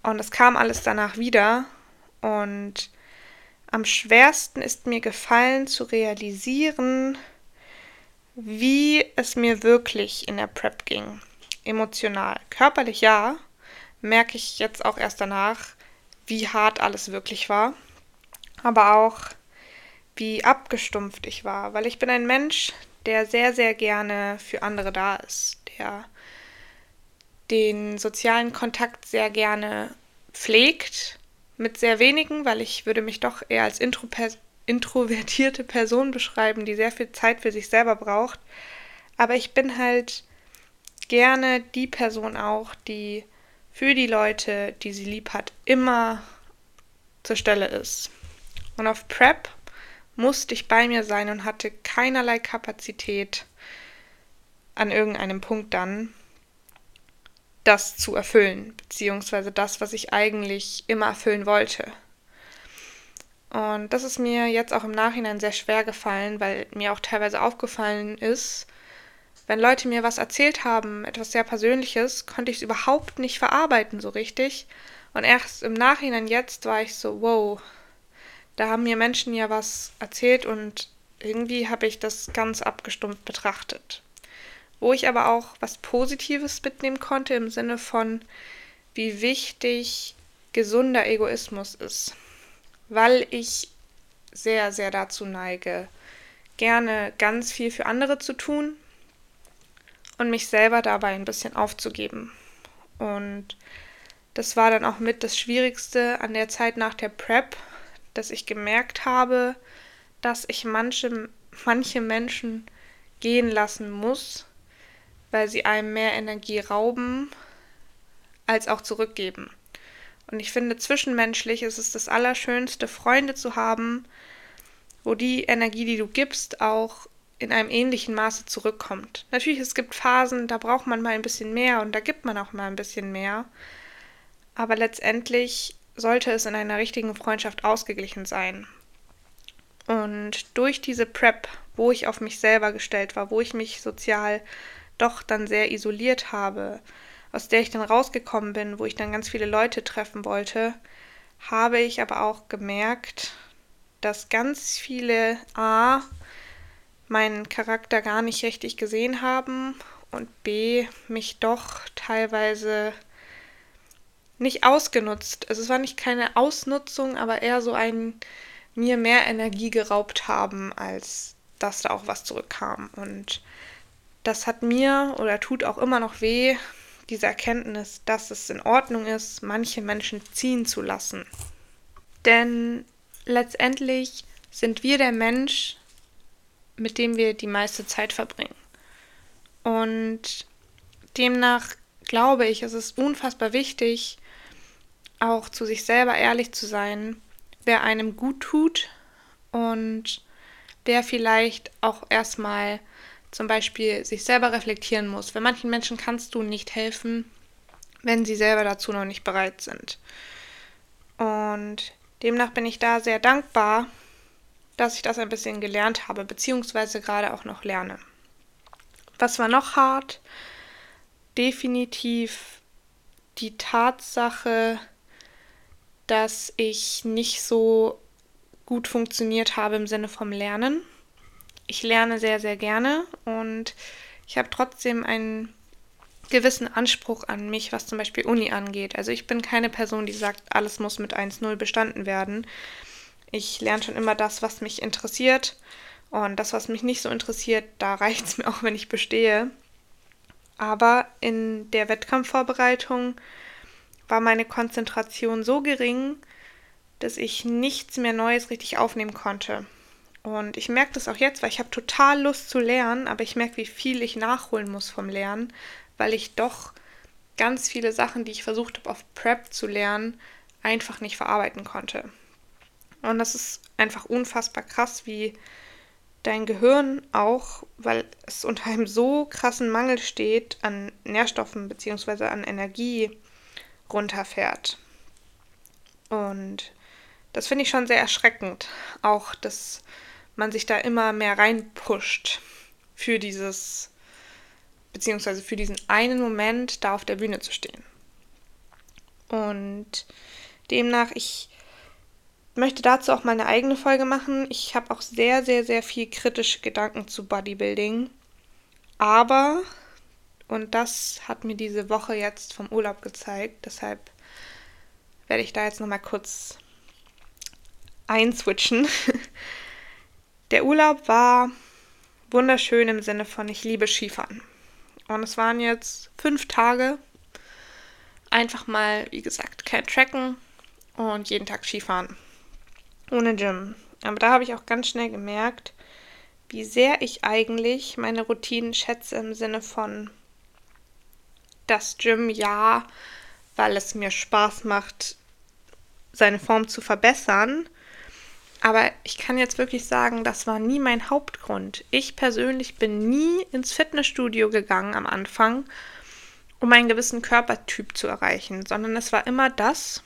Und 0.03 0.21
es 0.21 0.31
kam 0.31 0.57
alles 0.57 0.83
danach 0.83 1.17
wieder. 1.17 1.65
Und 2.21 2.91
am 3.71 3.85
schwersten 3.85 4.63
ist 4.63 4.87
mir 4.87 5.01
gefallen 5.01 5.67
zu 5.67 5.85
realisieren, 5.85 7.19
wie 8.35 9.05
es 9.17 9.37
mir 9.37 9.63
wirklich 9.63 10.29
in 10.29 10.37
der 10.37 10.47
Prep 10.47 10.85
ging. 10.85 11.21
Emotional. 11.65 12.39
Körperlich 12.51 13.01
ja, 13.01 13.37
merke 14.01 14.37
ich 14.37 14.59
jetzt 14.59 14.85
auch 14.85 14.99
erst 14.99 15.21
danach, 15.21 15.71
wie 16.27 16.49
hart 16.49 16.81
alles 16.81 17.11
wirklich 17.11 17.49
war. 17.49 17.75
Aber 18.63 18.97
auch 18.97 19.21
wie 20.17 20.45
abgestumpft 20.45 21.27
ich 21.27 21.45
war, 21.45 21.75
weil 21.75 21.87
ich 21.87 21.99
bin 21.99 22.11
ein 22.11 22.27
Mensch, 22.27 22.73
der 23.07 23.27
sehr, 23.27 23.53
sehr 23.53 23.75
gerne 23.75 24.39
für 24.39 24.63
andere 24.63 24.93
da 24.93 25.17
ist, 25.17 25.61
der 25.79 26.05
den 27.51 27.99
sozialen 27.99 28.53
Kontakt 28.53 29.07
sehr 29.07 29.31
gerne 29.31 29.95
pflegt, 30.33 31.19
mit 31.57 31.79
sehr 31.79 31.99
wenigen, 31.99 32.45
weil 32.45 32.61
ich 32.61 32.87
würde 32.87 33.03
mich 33.03 33.21
doch 33.21 33.43
eher 33.49 33.65
als 33.65 33.81
introvertierte 34.67 35.65
Person 35.65 36.11
beschreiben, 36.11 36.65
die 36.65 36.75
sehr 36.75 36.91
viel 36.91 37.13
Zeit 37.13 37.41
für 37.41 37.53
sich 37.53 37.69
selber 37.69 37.97
braucht. 37.97 38.41
Aber 39.17 39.35
ich 39.35 39.53
bin 39.53 39.79
halt 39.79 40.25
gerne 41.09 41.61
die 41.61 41.87
Person 41.87 42.37
auch, 42.37 42.75
die 42.89 43.25
für 43.73 43.95
die 43.95 44.07
Leute, 44.07 44.75
die 44.83 44.93
sie 44.93 45.05
lieb 45.05 45.31
hat, 45.31 45.53
immer 45.65 46.23
zur 47.23 47.37
Stelle 47.37 47.67
ist. 47.67 48.11
Und 48.77 48.87
auf 48.87 49.07
Prep 49.09 49.49
musste 50.17 50.55
ich 50.55 50.69
bei 50.69 50.89
mir 50.89 51.05
sein 51.05 51.29
und 51.29 51.45
hatte 51.45 51.71
keinerlei 51.71 52.39
Kapazität 52.39 53.47
an 54.75 54.91
irgendeinem 54.91 55.41
Punkt 55.41 55.75
dann, 55.75 56.13
das 57.65 57.97
zu 57.97 58.15
erfüllen, 58.15 58.75
beziehungsweise 58.77 59.51
das, 59.51 59.81
was 59.81 59.93
ich 59.93 60.13
eigentlich 60.13 60.85
immer 60.87 61.07
erfüllen 61.07 61.47
wollte. 61.47 61.91
Und 63.51 63.93
das 63.93 64.03
ist 64.03 64.19
mir 64.19 64.49
jetzt 64.49 64.73
auch 64.73 64.85
im 64.85 64.91
Nachhinein 64.91 65.39
sehr 65.39 65.53
schwer 65.53 65.85
gefallen, 65.85 66.41
weil 66.41 66.67
mir 66.75 66.93
auch 66.93 67.01
teilweise 67.01 67.41
aufgefallen 67.41 68.19
ist, 68.19 68.67
wenn 69.47 69.61
Leute 69.61 69.89
mir 69.89 70.03
was 70.03 70.19
erzählt 70.19 70.65
haben, 70.65 71.05
etwas 71.05 71.33
sehr 71.33 71.45
Persönliches, 71.45 72.27
konnte 72.27 72.51
ich 72.51 72.59
es 72.59 72.63
überhaupt 72.63 73.19
nicht 73.19 73.39
verarbeiten 73.39 74.01
so 74.01 74.09
richtig. 74.09 74.67
Und 75.13 75.25
erst 75.25 75.63
im 75.63 75.75
Nachhinein 75.75 76.27
jetzt 76.27 76.65
war 76.65 76.83
ich 76.83 76.95
so, 76.95 77.21
wow, 77.21 77.61
da 78.57 78.69
haben 78.69 78.85
mir 78.85 78.97
Menschen 78.97 79.35
ja 79.35 79.51
was 79.51 79.93
erzählt 79.99 80.47
und 80.47 80.89
irgendwie 81.19 81.69
habe 81.69 81.87
ich 81.87 81.99
das 81.99 82.31
ganz 82.33 82.63
abgestumpft 82.63 83.25
betrachtet. 83.25 84.03
Wo 84.81 84.93
ich 84.93 85.09
aber 85.09 85.29
auch 85.29 85.55
was 85.61 85.79
Positives 85.79 86.63
mitnehmen 86.63 87.01
konnte 87.01 87.35
im 87.35 87.51
Sinne 87.51 87.79
von, 87.79 88.23
wie 88.95 89.21
wichtig 89.21 90.15
gesunder 90.53 91.07
Egoismus 91.07 91.75
ist. 91.75 92.15
Weil 92.89 93.27
ich 93.31 93.69
sehr, 94.33 94.73
sehr 94.73 94.91
dazu 94.91 95.25
neige, 95.25 95.89
gerne 96.57 97.13
ganz 97.19 97.53
viel 97.53 97.71
für 97.71 97.87
andere 97.87 98.19
zu 98.19 98.35
tun 98.35 98.77
und 100.19 100.31
mich 100.31 100.49
selber 100.49 100.83
dabei 100.83 101.15
ein 101.15 101.25
bisschen 101.25 101.57
aufzugeben. 101.57 102.33
Und 102.99 103.57
das 104.35 104.57
war 104.57 104.71
dann 104.71 104.85
auch 104.85 104.99
mit 104.99 105.25
das 105.25 105.39
Schwierigste 105.39 106.21
an 106.21 106.35
der 106.35 106.49
Zeit 106.49 106.77
nach 106.77 106.95
der 106.95 107.09
Prep, 107.09 107.57
dass 108.15 108.31
ich 108.31 108.47
gemerkt 108.47 109.05
habe, 109.05 109.57
dass 110.21 110.45
ich 110.49 110.65
manche, 110.65 111.29
manche 111.65 112.01
Menschen 112.01 112.67
gehen 113.21 113.51
lassen 113.51 113.91
muss, 113.91 114.47
weil 115.31 115.49
sie 115.49 115.65
einem 115.65 115.93
mehr 115.93 116.13
Energie 116.13 116.61
rauben 116.61 117.31
als 118.47 118.69
auch 118.69 118.81
zurückgeben. 118.81 119.51
Und 120.31 120.41
ich 120.41 120.53
finde, 120.53 120.77
zwischenmenschlich 120.77 121.63
ist 121.63 121.79
es 121.79 121.93
das 121.93 122.09
Allerschönste, 122.09 122.89
Freunde 122.89 123.35
zu 123.35 123.57
haben, 123.57 124.05
wo 125.03 125.15
die 125.15 125.45
Energie, 125.45 125.85
die 125.85 125.97
du 125.97 126.07
gibst, 126.07 126.61
auch 126.61 127.09
in 127.39 127.53
einem 127.53 127.69
ähnlichen 127.69 128.15
Maße 128.15 128.47
zurückkommt. 128.47 129.27
Natürlich, 129.31 129.59
es 129.59 129.75
gibt 129.75 129.95
Phasen, 129.95 130.47
da 130.47 130.57
braucht 130.57 130.87
man 130.87 131.03
mal 131.03 131.11
ein 131.11 131.23
bisschen 131.23 131.53
mehr 131.53 131.83
und 131.83 131.93
da 131.93 132.01
gibt 132.01 132.25
man 132.25 132.39
auch 132.39 132.53
mal 132.53 132.67
ein 132.67 132.77
bisschen 132.77 133.13
mehr. 133.13 133.45
Aber 134.55 134.77
letztendlich 134.77 135.77
sollte 135.97 136.33
es 136.33 136.47
in 136.47 136.55
einer 136.55 136.79
richtigen 136.79 137.15
Freundschaft 137.15 137.65
ausgeglichen 137.65 138.25
sein. 138.25 138.67
Und 139.87 140.57
durch 140.57 140.81
diese 140.81 141.07
Prep, 141.07 141.49
wo 141.77 141.91
ich 141.91 142.07
auf 142.07 142.21
mich 142.21 142.41
selber 142.41 142.73
gestellt 142.73 143.17
war, 143.17 143.31
wo 143.31 143.41
ich 143.41 143.55
mich 143.55 143.83
sozial 143.83 144.41
doch 144.99 145.23
dann 145.23 145.47
sehr 145.47 145.73
isoliert 145.73 146.33
habe, 146.33 146.81
aus 147.33 147.49
der 147.49 147.61
ich 147.61 147.71
dann 147.71 147.83
rausgekommen 147.83 148.53
bin, 148.53 148.79
wo 148.79 148.85
ich 148.87 148.95
dann 148.95 149.13
ganz 149.13 149.29
viele 149.29 149.47
Leute 149.47 149.85
treffen 149.85 150.25
wollte, 150.25 150.75
habe 151.41 151.81
ich 151.81 152.01
aber 152.01 152.23
auch 152.23 152.49
gemerkt, 152.49 153.33
dass 154.01 154.29
ganz 154.29 154.79
viele 154.79 155.37
A 155.55 156.03
meinen 157.09 157.49
Charakter 157.49 158.03
gar 158.03 158.23
nicht 158.23 158.43
richtig 158.45 158.77
gesehen 158.77 159.21
haben 159.21 159.75
und 160.11 160.29
B 160.43 160.87
mich 161.09 161.39
doch 161.39 161.81
teilweise 161.95 162.93
nicht 164.39 164.65
ausgenutzt. 164.65 165.49
Also 165.49 165.63
es 165.63 165.69
war 165.69 165.79
nicht 165.79 165.97
keine 165.97 166.37
Ausnutzung, 166.37 167.17
aber 167.17 167.43
eher 167.43 167.63
so 167.63 167.73
ein 167.73 168.15
mir 168.75 168.97
mehr 168.97 169.27
Energie 169.27 169.71
geraubt 169.71 170.27
haben, 170.27 170.73
als 170.73 171.37
dass 171.59 171.83
da 171.83 171.91
auch 171.91 172.07
was 172.07 172.25
zurückkam. 172.25 172.91
Und 172.97 173.43
das 174.25 174.47
hat 174.47 174.63
mir 174.63 175.15
oder 175.19 175.39
tut 175.41 175.65
auch 175.65 175.79
immer 175.79 176.01
noch 176.01 176.21
weh, 176.21 176.57
diese 177.11 177.27
Erkenntnis, 177.27 178.01
dass 178.05 178.31
es 178.31 178.51
in 178.51 178.61
Ordnung 178.61 179.07
ist, 179.07 179.43
manche 179.43 179.83
Menschen 179.83 180.23
ziehen 180.33 180.67
zu 180.67 180.83
lassen. 180.83 181.27
Denn 182.25 182.85
letztendlich 183.27 184.25
sind 184.51 184.83
wir 184.83 184.99
der 184.99 185.13
Mensch, 185.13 185.77
mit 186.77 186.99
dem 186.99 187.17
wir 187.17 187.35
die 187.35 187.47
meiste 187.47 187.87
Zeit 187.87 188.13
verbringen. 188.13 188.55
Und 189.63 190.47
demnach 191.17 191.75
glaube 192.07 192.47
ich, 192.47 192.63
es 192.63 192.73
ist 192.73 192.99
unfassbar 192.99 193.53
wichtig, 193.53 194.19
auch 195.25 195.49
zu 195.49 195.65
sich 195.65 195.85
selber 195.85 196.15
ehrlich 196.15 196.53
zu 196.53 196.67
sein, 196.67 197.21
wer 197.65 197.83
einem 197.83 198.17
gut 198.17 198.41
tut 198.41 198.89
und 199.51 200.23
wer 200.85 201.03
vielleicht 201.03 201.71
auch 201.81 202.05
erstmal 202.11 202.81
zum 203.31 203.47
Beispiel 203.47 204.05
sich 204.05 204.25
selber 204.25 204.53
reflektieren 204.53 205.09
muss. 205.09 205.33
Bei 205.33 205.41
manchen 205.41 205.71
Menschen 205.71 205.97
kannst 205.97 206.35
du 206.35 206.43
nicht 206.43 206.75
helfen, 206.75 207.31
wenn 208.03 208.25
sie 208.25 208.37
selber 208.37 208.65
dazu 208.65 208.93
noch 208.93 209.05
nicht 209.05 209.25
bereit 209.25 209.61
sind. 209.61 209.99
Und 211.17 211.93
demnach 212.23 212.51
bin 212.51 212.67
ich 212.67 212.79
da 212.79 213.01
sehr 213.01 213.19
dankbar, 213.19 213.87
dass 214.77 214.97
ich 214.97 215.03
das 215.03 215.19
ein 215.19 215.29
bisschen 215.29 215.61
gelernt 215.61 216.09
habe, 216.09 216.25
beziehungsweise 216.25 217.01
gerade 217.01 217.33
auch 217.33 217.45
noch 217.45 217.65
lerne. 217.65 217.99
Was 219.19 219.39
war 219.39 219.49
noch 219.49 219.77
hart? 219.77 220.21
Definitiv 221.39 222.61
die 223.39 223.57
Tatsache, 223.57 224.79
dass 226.07 226.53
ich 226.57 227.05
nicht 227.05 227.43
so 227.43 228.01
gut 228.67 228.89
funktioniert 228.89 229.57
habe 229.57 229.77
im 229.77 229.87
Sinne 229.87 230.09
vom 230.09 230.33
Lernen. 230.33 230.83
Ich 231.67 231.83
lerne 231.83 232.19
sehr, 232.19 232.41
sehr 232.41 232.57
gerne 232.57 233.05
und 233.25 233.75
ich 234.27 234.39
habe 234.39 234.51
trotzdem 234.51 235.05
einen 235.05 235.55
gewissen 236.31 236.73
Anspruch 236.73 237.25
an 237.29 237.51
mich, 237.51 237.73
was 237.73 237.87
zum 237.87 237.99
Beispiel 237.99 238.27
Uni 238.27 238.51
angeht. 238.51 238.97
Also 238.97 239.13
ich 239.13 239.27
bin 239.27 239.43
keine 239.43 239.69
Person, 239.69 240.07
die 240.07 240.13
sagt, 240.13 240.43
alles 240.51 240.79
muss 240.79 240.99
mit 240.99 241.17
1.0 241.17 241.57
bestanden 241.57 242.07
werden. 242.07 242.47
Ich 243.31 243.61
lerne 243.61 243.83
schon 243.83 243.97
immer 243.97 244.15
das, 244.15 244.43
was 244.43 244.61
mich 244.61 244.83
interessiert. 244.83 245.57
Und 246.11 246.37
das, 246.37 246.53
was 246.53 246.69
mich 246.69 246.83
nicht 246.83 247.03
so 247.03 247.09
interessiert, 247.09 247.65
da 247.79 247.95
reicht 247.97 248.27
es 248.27 248.39
mir 248.39 248.49
auch, 248.49 248.63
wenn 248.63 248.75
ich 248.75 248.89
bestehe. 248.89 249.51
Aber 250.57 251.07
in 251.21 251.71
der 251.73 251.89
Wettkampfvorbereitung 251.89 253.17
war 254.09 254.21
meine 254.21 254.45
Konzentration 254.45 255.45
so 255.45 255.63
gering, 255.63 256.17
dass 256.99 257.17
ich 257.17 257.45
nichts 257.45 257.97
mehr 257.97 258.13
Neues 258.13 258.51
richtig 258.51 258.79
aufnehmen 258.79 259.15
konnte. 259.15 259.67
Und 260.23 260.57
ich 260.57 260.71
merke 260.71 260.95
das 260.95 261.09
auch 261.09 261.17
jetzt, 261.17 261.43
weil 261.43 261.51
ich 261.51 261.59
habe 261.59 261.71
total 261.71 262.23
Lust 262.23 262.49
zu 262.49 262.59
lernen, 262.59 263.09
aber 263.09 263.23
ich 263.23 263.37
merke, 263.37 263.59
wie 263.59 263.67
viel 263.67 264.01
ich 264.01 264.17
nachholen 264.17 264.71
muss 264.71 264.89
vom 264.91 265.09
Lernen, 265.09 265.53
weil 265.99 266.15
ich 266.15 266.35
doch 266.35 266.73
ganz 267.37 267.69
viele 267.69 267.93
Sachen, 267.93 268.25
die 268.25 268.33
ich 268.33 268.43
versucht 268.43 268.79
habe 268.79 268.91
auf 268.91 269.05
Prep 269.15 269.53
zu 269.53 269.67
lernen, 269.67 270.19
einfach 270.63 271.01
nicht 271.01 271.17
verarbeiten 271.17 271.65
konnte. 271.65 272.09
Und 273.03 273.19
das 273.19 273.35
ist 273.35 273.61
einfach 273.77 274.07
unfassbar 274.07 274.65
krass, 274.65 275.05
wie 275.05 275.35
dein 276.23 276.47
Gehirn 276.47 277.03
auch, 277.13 277.65
weil 277.77 278.07
es 278.27 278.47
unter 278.47 278.67
einem 278.71 278.87
so 278.87 279.27
krassen 279.27 279.69
Mangel 279.69 279.99
steht 279.99 280.57
an 280.63 280.91
Nährstoffen 281.05 281.69
bzw. 281.69 282.25
an 282.25 282.45
Energie, 282.45 283.19
runterfährt. 283.95 284.77
Und 286.11 286.73
das 287.33 287.47
finde 287.47 287.63
ich 287.63 287.71
schon 287.71 287.87
sehr 287.87 287.99
erschreckend. 287.99 288.69
Auch, 289.01 289.35
dass 289.35 289.83
man 290.37 290.53
sich 290.53 290.67
da 290.67 290.77
immer 290.77 291.13
mehr 291.13 291.39
reinpusht 291.39 292.41
für 292.95 293.19
dieses, 293.19 293.91
beziehungsweise 294.93 295.43
für 295.43 295.57
diesen 295.57 295.77
einen 295.89 296.21
Moment 296.21 296.85
da 296.85 296.95
auf 296.95 297.05
der 297.05 297.17
Bühne 297.17 297.39
zu 297.39 297.53
stehen. 297.53 297.83
Und 299.29 300.07
demnach, 300.71 301.11
ich 301.15 301.49
möchte 302.55 302.83
dazu 302.83 303.13
auch 303.13 303.25
mal 303.25 303.33
eine 303.33 303.47
eigene 303.47 303.77
Folge 303.77 304.05
machen. 304.05 304.47
Ich 304.51 304.75
habe 304.75 304.91
auch 304.91 305.01
sehr, 305.01 305.45
sehr, 305.45 305.65
sehr 305.65 305.83
viel 305.83 306.09
kritische 306.09 306.61
Gedanken 306.61 307.09
zu 307.09 307.27
Bodybuilding. 307.27 308.11
Aber 308.99 309.63
und 310.49 310.75
das 310.75 311.23
hat 311.27 311.45
mir 311.45 311.55
diese 311.55 311.89
Woche 311.89 312.15
jetzt 312.15 312.55
vom 312.55 312.69
Urlaub 312.69 313.03
gezeigt. 313.03 313.65
Deshalb 313.65 314.11
werde 315.27 315.43
ich 315.43 315.53
da 315.53 315.65
jetzt 315.65 315.81
nochmal 315.81 316.01
kurz 316.01 316.59
einswitchen. 318.07 318.87
Der 320.51 320.65
Urlaub 320.65 321.09
war 321.09 321.51
wunderschön 322.31 322.89
im 322.89 323.03
Sinne 323.03 323.25
von 323.25 323.49
ich 323.49 323.65
liebe 323.65 323.87
Skifahren. 323.87 324.43
Und 325.09 325.23
es 325.23 325.37
waren 325.37 325.61
jetzt 325.61 326.11
fünf 326.19 326.47
Tage. 326.47 326.99
Einfach 328.31 328.67
mal, 328.67 329.07
wie 329.11 329.23
gesagt, 329.23 329.65
kein 329.65 329.87
Tracken 329.87 330.37
und 330.97 331.31
jeden 331.31 331.47
Tag 331.47 331.65
Skifahren. 331.65 332.17
Ohne 333.11 333.35
Gym. 333.35 333.75
Aber 334.03 334.17
da 334.17 334.33
habe 334.33 334.45
ich 334.45 334.55
auch 334.55 334.67
ganz 334.67 334.89
schnell 334.89 335.11
gemerkt, 335.11 335.73
wie 336.51 336.65
sehr 336.65 337.01
ich 337.01 337.25
eigentlich 337.25 337.97
meine 337.97 338.23
Routinen 338.23 338.75
schätze 338.75 339.17
im 339.17 339.35
Sinne 339.35 339.63
von 339.63 340.11
das 341.67 341.97
Gym 341.99 342.31
ja, 342.31 342.87
weil 343.57 343.77
es 343.77 343.95
mir 343.95 344.11
Spaß 344.11 344.65
macht, 344.65 345.17
seine 346.13 346.39
Form 346.39 346.69
zu 346.69 346.81
verbessern. 346.81 347.69
Aber 348.61 348.91
ich 349.03 349.19
kann 349.19 349.37
jetzt 349.37 349.59
wirklich 349.59 349.85
sagen, 349.85 350.25
das 350.25 350.47
war 350.47 350.59
nie 350.59 350.79
mein 350.79 351.11
Hauptgrund. 351.11 351.85
Ich 351.91 352.17
persönlich 352.17 352.77
bin 352.77 353.11
nie 353.11 353.43
ins 353.53 353.73
Fitnessstudio 353.73 354.49
gegangen 354.49 354.95
am 354.95 355.07
Anfang, 355.07 355.65
um 356.61 356.73
einen 356.73 356.89
gewissen 356.89 357.21
Körpertyp 357.21 357.97
zu 357.97 358.07
erreichen, 358.07 358.65
sondern 358.67 358.97
es 358.97 359.13
war 359.13 359.27
immer 359.27 359.51
das, 359.51 360.03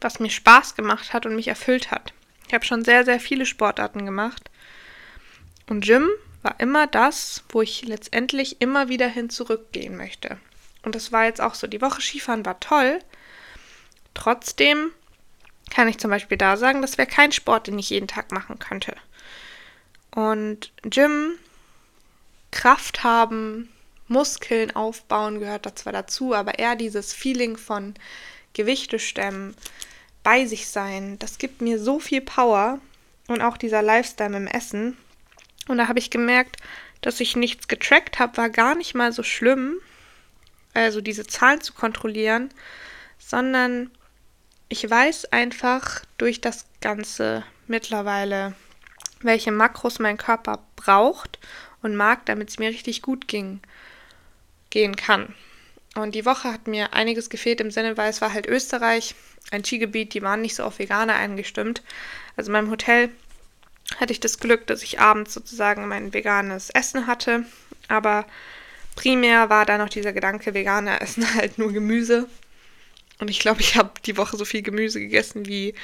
was 0.00 0.18
mir 0.18 0.30
Spaß 0.30 0.74
gemacht 0.74 1.12
hat 1.12 1.24
und 1.24 1.36
mich 1.36 1.46
erfüllt 1.46 1.92
hat. 1.92 2.12
Ich 2.48 2.54
habe 2.54 2.64
schon 2.64 2.84
sehr, 2.84 3.04
sehr 3.04 3.20
viele 3.20 3.46
Sportarten 3.46 4.04
gemacht. 4.04 4.50
Und 5.68 5.84
Gym 5.84 6.08
war 6.42 6.58
immer 6.58 6.88
das, 6.88 7.44
wo 7.48 7.62
ich 7.62 7.82
letztendlich 7.86 8.60
immer 8.60 8.88
wieder 8.88 9.06
hin 9.06 9.30
zurückgehen 9.30 9.96
möchte. 9.96 10.38
Und 10.82 10.94
das 10.94 11.12
war 11.12 11.24
jetzt 11.24 11.40
auch 11.40 11.54
so. 11.54 11.66
Die 11.66 11.80
Woche 11.80 12.00
Skifahren 12.00 12.44
war 12.44 12.60
toll. 12.60 12.98
Trotzdem 14.14 14.90
kann 15.70 15.88
ich 15.88 15.98
zum 15.98 16.10
Beispiel 16.10 16.36
da 16.36 16.56
sagen, 16.56 16.82
das 16.82 16.98
wäre 16.98 17.08
kein 17.08 17.32
Sport, 17.32 17.66
den 17.66 17.78
ich 17.78 17.90
jeden 17.90 18.08
Tag 18.08 18.32
machen 18.32 18.58
könnte. 18.58 18.94
Und 20.10 20.72
Gym, 20.82 21.38
Kraft 22.50 23.02
haben, 23.02 23.72
Muskeln 24.08 24.76
aufbauen 24.76 25.40
gehört 25.40 25.64
da 25.64 25.74
zwar 25.74 25.92
dazu, 25.92 26.34
aber 26.34 26.58
eher 26.58 26.76
dieses 26.76 27.14
Feeling 27.14 27.56
von 27.56 27.94
Gewichte 28.52 28.98
stemmen, 28.98 29.56
bei 30.22 30.44
sich 30.44 30.68
sein, 30.68 31.18
das 31.18 31.38
gibt 31.38 31.62
mir 31.62 31.78
so 31.78 31.98
viel 31.98 32.20
Power 32.20 32.78
und 33.28 33.40
auch 33.40 33.56
dieser 33.56 33.82
Lifestyle 33.82 34.36
im 34.36 34.46
Essen. 34.46 34.96
Und 35.68 35.78
da 35.78 35.88
habe 35.88 35.98
ich 35.98 36.10
gemerkt, 36.10 36.58
dass 37.00 37.18
ich 37.20 37.34
nichts 37.34 37.66
getrackt 37.66 38.18
habe, 38.18 38.36
war 38.36 38.50
gar 38.50 38.74
nicht 38.74 38.94
mal 38.94 39.12
so 39.12 39.22
schlimm, 39.22 39.80
also 40.74 41.00
diese 41.00 41.26
Zahlen 41.26 41.60
zu 41.60 41.72
kontrollieren, 41.72 42.50
sondern 43.18 43.90
ich 44.68 44.88
weiß 44.88 45.32
einfach 45.32 46.02
durch 46.18 46.40
das 46.40 46.66
Ganze 46.80 47.44
mittlerweile, 47.66 48.54
welche 49.20 49.52
Makros 49.52 49.98
mein 49.98 50.16
Körper 50.16 50.64
braucht 50.76 51.38
und 51.82 51.94
mag, 51.94 52.26
damit 52.26 52.48
es 52.48 52.58
mir 52.58 52.70
richtig 52.70 53.02
gut 53.02 53.28
ging, 53.28 53.60
gehen 54.70 54.96
kann. 54.96 55.34
Und 55.94 56.14
die 56.14 56.24
Woche 56.24 56.50
hat 56.50 56.66
mir 56.66 56.94
einiges 56.94 57.28
gefehlt 57.28 57.60
im 57.60 57.70
Sinne, 57.70 57.96
weil 57.96 58.08
es 58.08 58.22
war 58.22 58.32
halt 58.32 58.46
Österreich, 58.46 59.14
ein 59.50 59.64
Skigebiet, 59.64 60.14
die 60.14 60.22
waren 60.22 60.40
nicht 60.40 60.54
so 60.54 60.64
auf 60.64 60.78
Veganer 60.78 61.14
eingestimmt. 61.14 61.82
Also 62.36 62.48
in 62.48 62.52
meinem 62.52 62.70
Hotel 62.70 63.10
hatte 63.98 64.12
ich 64.12 64.20
das 64.20 64.38
Glück, 64.38 64.66
dass 64.66 64.82
ich 64.82 65.00
abends 65.00 65.34
sozusagen 65.34 65.86
mein 65.88 66.14
veganes 66.14 66.70
Essen 66.70 67.06
hatte. 67.06 67.44
Aber 67.88 68.24
primär 68.94 69.50
war 69.50 69.66
da 69.66 69.78
noch 69.78 69.88
dieser 69.88 70.12
Gedanke, 70.12 70.54
Veganer 70.54 71.00
essen 71.00 71.34
halt 71.34 71.58
nur 71.58 71.72
Gemüse. 71.72 72.28
Und 73.18 73.28
ich 73.28 73.38
glaube, 73.38 73.60
ich 73.60 73.76
habe 73.76 73.92
die 74.04 74.16
Woche 74.16 74.36
so 74.36 74.44
viel 74.44 74.62
Gemüse 74.62 75.00
gegessen, 75.00 75.46
wie 75.46 75.74